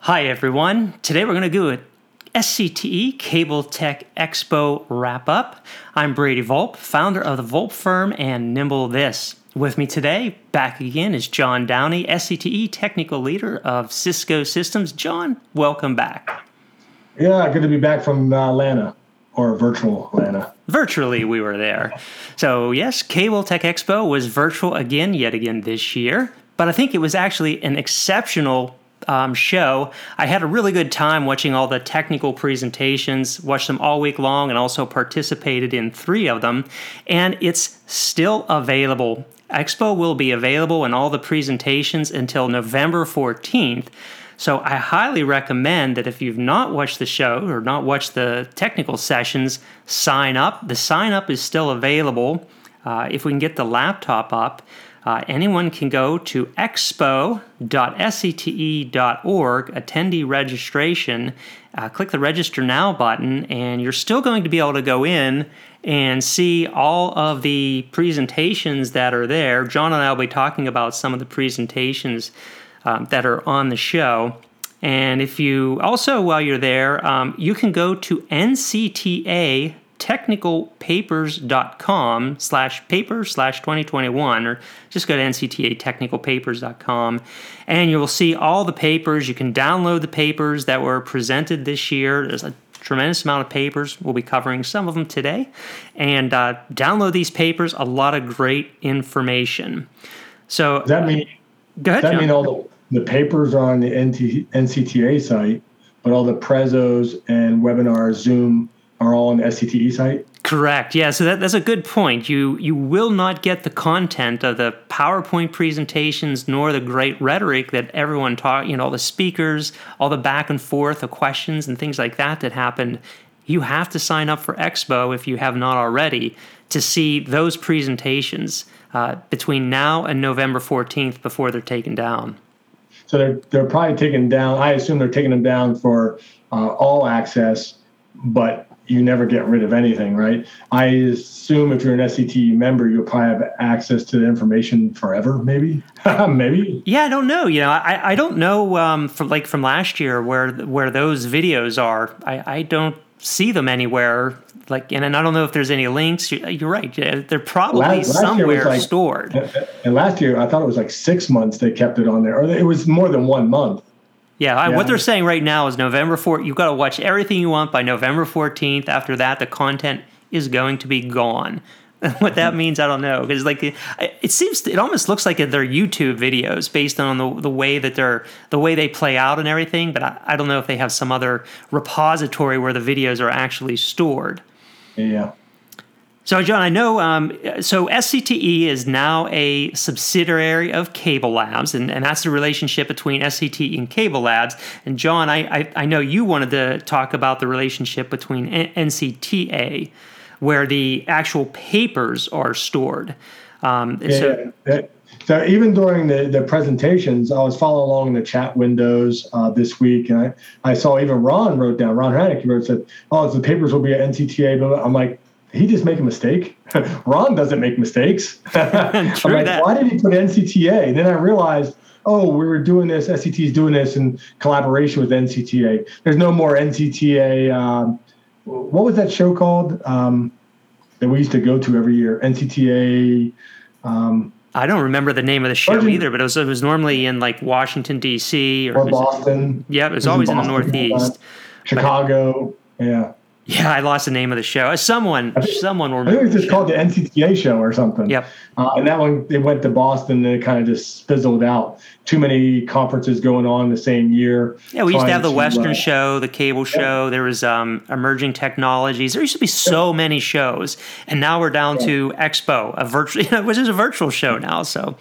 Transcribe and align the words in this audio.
Hi, 0.00 0.24
everyone. 0.24 0.94
Today 1.02 1.24
we're 1.24 1.32
going 1.32 1.42
to 1.42 1.50
do 1.50 1.70
a 1.70 1.78
SCTE 2.34 3.18
Cable 3.18 3.64
Tech 3.64 4.14
Expo 4.14 4.84
wrap 4.88 5.28
up. 5.28 5.66
I'm 5.96 6.14
Brady 6.14 6.42
Volpe, 6.42 6.76
founder 6.76 7.20
of 7.20 7.38
the 7.38 7.42
Volpe 7.42 7.72
firm 7.72 8.14
and 8.16 8.54
Nimble 8.54 8.86
This. 8.86 9.34
With 9.56 9.76
me 9.76 9.88
today, 9.88 10.38
back 10.52 10.80
again, 10.80 11.14
is 11.14 11.26
John 11.26 11.66
Downey, 11.66 12.04
SCTE 12.04 12.68
technical 12.70 13.20
leader 13.20 13.58
of 13.58 13.90
Cisco 13.90 14.44
Systems. 14.44 14.92
John, 14.92 15.40
welcome 15.54 15.96
back. 15.96 16.46
Yeah, 17.18 17.52
good 17.52 17.62
to 17.62 17.68
be 17.68 17.78
back 17.78 18.04
from 18.04 18.32
uh, 18.32 18.50
Atlanta 18.50 18.94
or 19.38 19.54
virtual 19.54 20.08
Atlanta. 20.08 20.52
Virtually, 20.66 21.24
we 21.24 21.40
were 21.40 21.56
there. 21.56 21.92
So, 22.34 22.72
yes, 22.72 23.04
Cable 23.04 23.44
Tech 23.44 23.62
Expo 23.62 24.06
was 24.06 24.26
virtual 24.26 24.74
again, 24.74 25.14
yet 25.14 25.32
again 25.32 25.60
this 25.60 25.94
year. 25.94 26.32
But 26.56 26.68
I 26.68 26.72
think 26.72 26.92
it 26.92 26.98
was 26.98 27.14
actually 27.14 27.62
an 27.62 27.76
exceptional 27.76 28.76
um, 29.06 29.34
show. 29.34 29.92
I 30.18 30.26
had 30.26 30.42
a 30.42 30.46
really 30.46 30.72
good 30.72 30.90
time 30.90 31.24
watching 31.24 31.54
all 31.54 31.68
the 31.68 31.78
technical 31.78 32.32
presentations, 32.32 33.40
watched 33.40 33.68
them 33.68 33.80
all 33.80 34.00
week 34.00 34.18
long, 34.18 34.50
and 34.50 34.58
also 34.58 34.84
participated 34.84 35.72
in 35.72 35.92
three 35.92 36.28
of 36.28 36.40
them. 36.40 36.64
And 37.06 37.38
it's 37.40 37.78
still 37.86 38.44
available. 38.48 39.24
Expo 39.50 39.96
will 39.96 40.16
be 40.16 40.32
available 40.32 40.84
in 40.84 40.92
all 40.92 41.10
the 41.10 41.18
presentations 41.20 42.10
until 42.10 42.48
November 42.48 43.04
14th. 43.04 43.86
So 44.38 44.60
I 44.60 44.76
highly 44.76 45.24
recommend 45.24 45.96
that 45.96 46.06
if 46.06 46.22
you've 46.22 46.38
not 46.38 46.72
watched 46.72 47.00
the 47.00 47.06
show 47.06 47.44
or 47.48 47.60
not 47.60 47.82
watched 47.82 48.14
the 48.14 48.48
technical 48.54 48.96
sessions, 48.96 49.58
sign 49.84 50.36
up. 50.36 50.66
The 50.68 50.76
sign 50.76 51.12
up 51.12 51.28
is 51.28 51.42
still 51.42 51.70
available. 51.70 52.46
Uh, 52.84 53.08
if 53.10 53.24
we 53.24 53.32
can 53.32 53.40
get 53.40 53.56
the 53.56 53.64
laptop 53.64 54.32
up, 54.32 54.62
uh, 55.04 55.24
anyone 55.26 55.72
can 55.72 55.88
go 55.88 56.18
to 56.18 56.46
expo.scte.org, 56.46 57.40
attendee 59.74 60.28
registration, 60.28 61.32
uh, 61.74 61.88
click 61.88 62.12
the 62.12 62.18
register 62.20 62.62
now 62.62 62.92
button, 62.92 63.44
and 63.46 63.82
you're 63.82 63.90
still 63.90 64.20
going 64.20 64.44
to 64.44 64.48
be 64.48 64.60
able 64.60 64.74
to 64.74 64.82
go 64.82 65.04
in 65.04 65.50
and 65.82 66.22
see 66.22 66.68
all 66.68 67.12
of 67.18 67.42
the 67.42 67.88
presentations 67.90 68.92
that 68.92 69.12
are 69.12 69.26
there. 69.26 69.64
John 69.64 69.92
and 69.92 70.00
I 70.00 70.12
will 70.12 70.20
be 70.20 70.28
talking 70.28 70.68
about 70.68 70.94
some 70.94 71.12
of 71.12 71.18
the 71.18 71.26
presentations 71.26 72.30
um, 72.88 73.04
that 73.06 73.26
are 73.26 73.46
on 73.48 73.68
the 73.68 73.76
show. 73.76 74.36
And 74.80 75.20
if 75.20 75.40
you 75.40 75.80
also, 75.82 76.22
while 76.22 76.40
you're 76.40 76.58
there, 76.58 77.04
um, 77.04 77.34
you 77.36 77.54
can 77.54 77.72
go 77.72 77.94
to 77.94 78.18
NCTA 78.30 79.74
technicalpapers.com 79.98 82.38
slash 82.38 82.86
paper 82.86 83.24
slash 83.24 83.58
2021 83.60 84.46
or 84.46 84.60
just 84.90 85.08
go 85.08 85.16
to 85.16 85.22
nctatechnicalpapers.com 85.22 87.20
and 87.66 87.90
you 87.90 87.98
will 87.98 88.06
see 88.06 88.32
all 88.32 88.64
the 88.64 88.72
papers 88.72 89.26
you 89.26 89.34
can 89.34 89.52
download 89.52 90.00
the 90.00 90.06
papers 90.06 90.66
that 90.66 90.82
were 90.82 91.00
presented 91.00 91.64
this 91.64 91.90
year 91.90 92.28
there's 92.28 92.44
a 92.44 92.54
tremendous 92.74 93.24
amount 93.24 93.44
of 93.44 93.50
papers 93.50 94.00
we'll 94.00 94.14
be 94.14 94.22
covering 94.22 94.62
some 94.62 94.86
of 94.86 94.94
them 94.94 95.04
today 95.04 95.48
and 95.96 96.32
uh, 96.32 96.54
download 96.72 97.10
these 97.10 97.32
papers 97.32 97.74
a 97.76 97.84
lot 97.84 98.14
of 98.14 98.24
great 98.24 98.70
information 98.82 99.88
so 100.46 100.78
does 100.78 100.90
that 100.90 101.04
mean 101.04 101.26
go 101.82 101.90
ahead 101.90 102.04
that 102.04 102.12
John. 102.12 102.20
mean 102.20 102.30
all 102.30 102.44
the, 102.44 102.68
the 102.90 103.00
papers 103.00 103.54
are 103.54 103.72
on 103.72 103.80
the 103.80 103.88
NT, 103.88 104.50
ncta 104.52 105.20
site 105.20 105.62
but 106.08 106.12
all 106.12 106.24
the 106.24 106.34
prezos 106.34 107.20
and 107.28 107.62
webinars 107.62 108.14
zoom 108.14 108.70
are 109.00 109.14
all 109.14 109.28
on 109.28 109.36
the 109.36 109.44
SCTE 109.44 109.92
site? 109.92 110.26
Correct. 110.42 110.94
Yeah. 110.94 111.10
So 111.10 111.24
that, 111.24 111.40
that's 111.40 111.54
a 111.54 111.60
good 111.60 111.84
point. 111.84 112.28
You 112.28 112.56
you 112.58 112.74
will 112.74 113.10
not 113.10 113.42
get 113.42 113.62
the 113.62 113.70
content 113.70 114.42
of 114.42 114.56
the 114.56 114.74
PowerPoint 114.88 115.52
presentations 115.52 116.48
nor 116.48 116.72
the 116.72 116.80
great 116.80 117.20
rhetoric 117.20 117.72
that 117.72 117.90
everyone 117.90 118.36
taught. 118.36 118.68
You 118.68 118.76
know, 118.76 118.84
all 118.84 118.90
the 118.90 118.98
speakers, 118.98 119.72
all 120.00 120.08
the 120.08 120.16
back 120.16 120.48
and 120.48 120.60
forth, 120.60 121.02
of 121.02 121.10
questions 121.10 121.68
and 121.68 121.78
things 121.78 121.98
like 121.98 122.16
that 122.16 122.40
that 122.40 122.52
happened. 122.52 122.98
You 123.44 123.60
have 123.60 123.88
to 123.90 123.98
sign 123.98 124.28
up 124.28 124.40
for 124.40 124.54
Expo 124.54 125.14
if 125.14 125.26
you 125.26 125.36
have 125.36 125.56
not 125.56 125.76
already 125.76 126.36
to 126.70 126.80
see 126.80 127.20
those 127.20 127.56
presentations 127.56 128.64
uh, 128.94 129.16
between 129.30 129.68
now 129.70 130.04
and 130.04 130.20
November 130.20 130.58
14th 130.58 131.20
before 131.22 131.50
they're 131.50 131.60
taken 131.60 131.94
down. 131.94 132.38
So 133.08 133.18
they're 133.18 133.40
they're 133.50 133.66
probably 133.66 133.96
taken 133.96 134.28
down. 134.28 134.58
I 134.58 134.72
assume 134.72 134.98
they're 134.98 135.08
taking 135.08 135.30
them 135.30 135.42
down 135.42 135.74
for 135.74 136.20
uh, 136.52 136.68
all 136.68 137.06
access, 137.06 137.74
but 138.14 138.68
you 138.86 139.02
never 139.02 139.26
get 139.26 139.46
rid 139.46 139.62
of 139.62 139.72
anything, 139.72 140.16
right? 140.16 140.46
I 140.72 140.86
assume 140.86 141.72
if 141.72 141.82
you're 141.82 141.94
an 141.94 142.00
SCTE 142.00 142.54
member, 142.54 142.88
you'll 142.88 143.04
probably 143.04 143.44
have 143.44 143.54
access 143.58 144.02
to 144.04 144.18
the 144.18 144.26
information 144.26 144.94
forever, 144.94 145.38
maybe, 145.38 145.82
maybe. 146.28 146.82
Yeah, 146.86 147.04
I 147.04 147.08
don't 147.08 147.26
know. 147.26 147.46
You 147.46 147.60
know, 147.60 147.70
I, 147.70 148.12
I 148.12 148.14
don't 148.14 148.38
know 148.38 148.76
um, 148.76 149.08
from 149.08 149.28
like 149.28 149.46
from 149.46 149.62
last 149.62 150.00
year 150.00 150.22
where 150.22 150.52
where 150.52 150.90
those 150.90 151.26
videos 151.26 151.82
are. 151.82 152.14
I, 152.24 152.58
I 152.58 152.62
don't 152.62 152.96
see 153.18 153.52
them 153.52 153.68
anywhere. 153.68 154.38
Like, 154.68 154.92
and, 154.92 155.04
and 155.04 155.16
I 155.16 155.22
don't 155.22 155.34
know 155.34 155.44
if 155.44 155.52
there's 155.52 155.70
any 155.70 155.88
links. 155.88 156.30
You're 156.30 156.70
right. 156.70 156.92
They're 156.94 157.38
probably 157.38 157.80
last, 157.80 158.08
last 158.08 158.20
somewhere 158.20 158.64
like, 158.64 158.80
stored. 158.80 159.34
And 159.84 159.94
last 159.94 160.20
year, 160.20 160.38
I 160.38 160.46
thought 160.46 160.62
it 160.62 160.66
was 160.66 160.76
like 160.76 160.90
six 160.90 161.30
months 161.30 161.58
they 161.58 161.70
kept 161.70 161.98
it 161.98 162.08
on 162.08 162.22
there, 162.22 162.38
or 162.38 162.44
it 162.44 162.64
was 162.64 162.86
more 162.86 163.08
than 163.08 163.26
one 163.26 163.48
month. 163.48 163.82
Yeah, 164.38 164.68
yeah, 164.68 164.76
what 164.76 164.86
they're 164.86 164.98
saying 164.98 165.24
right 165.24 165.42
now 165.42 165.66
is 165.66 165.76
November 165.76 166.16
4th. 166.16 166.46
You've 166.46 166.56
got 166.56 166.66
to 166.66 166.72
watch 166.72 167.00
everything 167.00 167.40
you 167.40 167.50
want 167.50 167.72
by 167.72 167.82
November 167.82 168.24
14th. 168.24 168.88
After 168.88 169.16
that, 169.16 169.40
the 169.40 169.46
content 169.46 170.02
is 170.30 170.46
going 170.46 170.78
to 170.78 170.86
be 170.86 171.00
gone. 171.00 171.60
what 172.20 172.36
that 172.36 172.54
means, 172.54 172.78
I 172.78 172.86
don't 172.86 173.00
know. 173.00 173.22
Because 173.22 173.44
like 173.44 173.60
it 173.62 174.30
seems, 174.30 174.64
it 174.68 174.78
almost 174.78 175.08
looks 175.08 175.26
like 175.26 175.38
they're 175.38 175.66
YouTube 175.66 176.16
videos 176.16 176.72
based 176.72 177.00
on 177.00 177.18
the, 177.18 177.40
the 177.40 177.50
way 177.50 177.80
that 177.80 177.96
they're 177.96 178.24
the 178.50 178.58
way 178.58 178.76
they 178.76 178.86
play 178.86 179.16
out 179.16 179.40
and 179.40 179.48
everything. 179.48 179.92
But 179.92 180.04
I, 180.04 180.20
I 180.24 180.36
don't 180.36 180.46
know 180.46 180.60
if 180.60 180.68
they 180.68 180.76
have 180.76 180.92
some 180.92 181.10
other 181.10 181.44
repository 181.72 182.56
where 182.58 182.72
the 182.72 182.80
videos 182.80 183.20
are 183.20 183.30
actually 183.30 183.76
stored. 183.76 184.40
Yeah. 184.98 185.32
So, 186.24 186.42
John, 186.42 186.60
I 186.60 186.68
know. 186.68 187.00
Um, 187.00 187.38
so, 187.62 187.86
SCTE 187.86 188.66
is 188.66 188.86
now 188.86 189.28
a 189.28 189.72
subsidiary 189.72 190.70
of 190.74 190.92
Cable 190.92 191.32
Labs, 191.32 191.74
and, 191.74 191.90
and 191.90 192.04
that's 192.04 192.24
the 192.24 192.28
relationship 192.28 192.86
between 192.86 193.22
SCTE 193.22 193.78
and 193.78 193.88
Cable 193.88 194.20
Labs. 194.20 194.54
And, 194.84 194.98
John, 194.98 195.30
I, 195.30 195.60
I, 195.60 195.72
I 195.74 195.86
know 195.86 196.00
you 196.00 196.26
wanted 196.26 196.50
to 196.50 196.80
talk 196.80 197.14
about 197.14 197.40
the 197.40 197.46
relationship 197.46 198.10
between 198.10 198.48
N- 198.48 198.88
NCTA, 198.88 199.90
where 200.40 200.66
the 200.66 201.02
actual 201.08 201.46
papers 201.46 202.28
are 202.28 202.52
stored. 202.52 203.14
Um, 203.62 203.98
yeah, 204.02 204.18
so, 204.18 204.52
that, 204.64 204.90
so, 205.28 205.44
even 205.44 205.74
during 205.74 206.06
the, 206.06 206.24
the 206.24 206.40
presentations, 206.40 207.30
I 207.30 207.42
was 207.42 207.54
following 207.54 207.90
along 207.90 208.08
in 208.08 208.14
the 208.14 208.22
chat 208.22 208.56
windows 208.56 209.28
uh, 209.34 209.50
this 209.50 209.78
week, 209.78 210.08
and 210.08 210.18
I, 210.18 210.34
I 210.64 210.72
saw 210.72 210.98
even 210.98 211.22
Ron 211.22 211.58
wrote 211.58 211.76
down, 211.76 211.96
Ron 211.96 212.14
Hranac 212.14 212.46
wrote, 212.46 212.64
said, 212.64 212.86
Oh, 213.12 213.28
the 213.28 213.38
papers 213.38 213.74
will 213.74 213.82
be 213.82 213.92
at 213.92 214.00
NCTA. 214.00 214.58
But 214.58 214.82
I'm 214.82 214.94
like, 214.94 215.20
he 215.52 215.66
just 215.66 215.84
make 215.84 215.98
a 215.98 216.02
mistake. 216.02 216.56
Ron 217.04 217.34
doesn't 217.34 217.60
make 217.60 217.78
mistakes. 217.78 218.40
I'm 218.54 219.08
like, 219.24 219.44
that. 219.44 219.62
why 219.62 219.74
did 219.74 219.92
he 219.92 219.98
put 219.98 220.14
NCTA? 220.14 220.88
And 220.88 220.96
then 220.96 221.06
I 221.06 221.12
realized, 221.12 221.76
oh, 222.06 222.30
we 222.30 222.46
were 222.46 222.58
doing 222.58 222.88
this. 222.88 223.06
SCT 223.08 223.48
is 223.48 223.52
doing 223.52 223.74
this 223.74 223.96
in 223.96 224.18
collaboration 224.38 225.02
with 225.02 225.10
NCTA. 225.10 225.86
There's 226.04 226.16
no 226.16 226.32
more 226.32 226.56
NCTA. 226.56 227.54
Um, 227.54 227.98
what 228.46 228.82
was 228.82 228.96
that 228.96 229.12
show 229.12 229.36
called 229.36 229.78
um, 229.84 230.32
that 231.00 231.10
we 231.10 231.18
used 231.18 231.32
to 231.32 231.40
go 231.42 231.58
to 231.58 231.76
every 231.76 231.96
year? 231.96 232.18
NCTA. 232.24 233.30
Um, 233.84 234.32
I 234.58 234.66
don't 234.66 234.82
remember 234.82 235.12
the 235.12 235.22
name 235.22 235.44
of 235.44 235.50
the 235.50 235.54
show 235.54 235.86
either, 235.86 236.10
but 236.10 236.20
it 236.20 236.24
was, 236.24 236.36
it 236.36 236.44
was 236.46 236.62
normally 236.62 237.06
in 237.06 237.20
like 237.20 237.40
Washington 237.40 238.00
D.C. 238.00 238.68
or, 238.70 238.78
or 238.78 238.90
Boston. 238.90 239.64
Yeah, 239.68 239.86
it 239.86 239.92
was, 239.92 240.06
it 240.06 240.08
was 240.10 240.12
always 240.14 240.28
in, 240.28 240.38
in 240.38 240.42
the 240.42 240.48
Northeast. 240.48 241.18
Chicago. 241.64 242.54
But, 242.76 242.84
yeah. 242.84 243.12
Yeah, 243.48 243.72
I 243.72 243.80
lost 243.80 244.04
the 244.04 244.10
name 244.10 244.30
of 244.30 244.36
the 244.36 244.42
show. 244.42 244.76
Someone, 244.76 245.34
someone 245.58 245.90
will. 245.90 246.02
I 246.02 246.10
think 246.10 246.20
it 246.20 246.24
was 246.26 246.34
just 246.34 246.50
called 246.50 246.68
the 246.68 246.74
NCTA 246.74 247.34
show 247.34 247.56
or 247.58 247.72
something. 247.72 248.10
Yep. 248.10 248.26
Uh, 248.58 248.72
and 248.76 248.86
that 248.86 248.98
one, 248.98 249.26
they 249.28 249.38
went 249.38 249.62
to 249.62 249.70
Boston 249.70 250.22
and 250.26 250.34
it 250.34 250.44
kind 250.44 250.60
of 250.60 250.66
just 250.66 251.08
fizzled 251.08 251.42
out. 251.42 251.80
Too 252.04 252.18
many 252.18 252.66
conferences 252.66 253.20
going 253.20 253.46
on 253.46 253.70
the 253.70 253.76
same 253.78 254.12
year. 254.12 254.58
Yeah, 254.72 254.82
we 254.82 254.92
used 254.92 255.06
to 255.06 255.12
have 255.12 255.22
the 255.22 255.30
to, 255.30 255.34
Western 255.34 255.68
uh, 255.68 255.72
show, 255.74 256.20
the 256.20 256.28
cable 256.28 256.66
show. 256.66 257.04
Yeah. 257.04 257.10
There 257.10 257.22
was 257.22 257.42
um, 257.42 257.82
emerging 257.88 258.34
technologies. 258.34 259.14
There 259.14 259.22
used 259.22 259.32
to 259.32 259.38
be 259.38 259.46
so 259.46 259.94
many 259.94 260.20
shows, 260.20 260.76
and 261.06 261.18
now 261.18 261.40
we're 261.40 261.48
down 261.48 261.78
yeah. 261.80 261.86
to 261.86 262.12
Expo, 262.18 262.74
a 262.76 262.84
virtual, 262.84 263.22
you 263.24 263.30
know, 263.30 263.40
which 263.40 263.56
is 263.56 263.68
a 263.68 263.72
virtual 263.72 264.10
show 264.10 264.36
now. 264.36 264.62
So. 264.62 264.94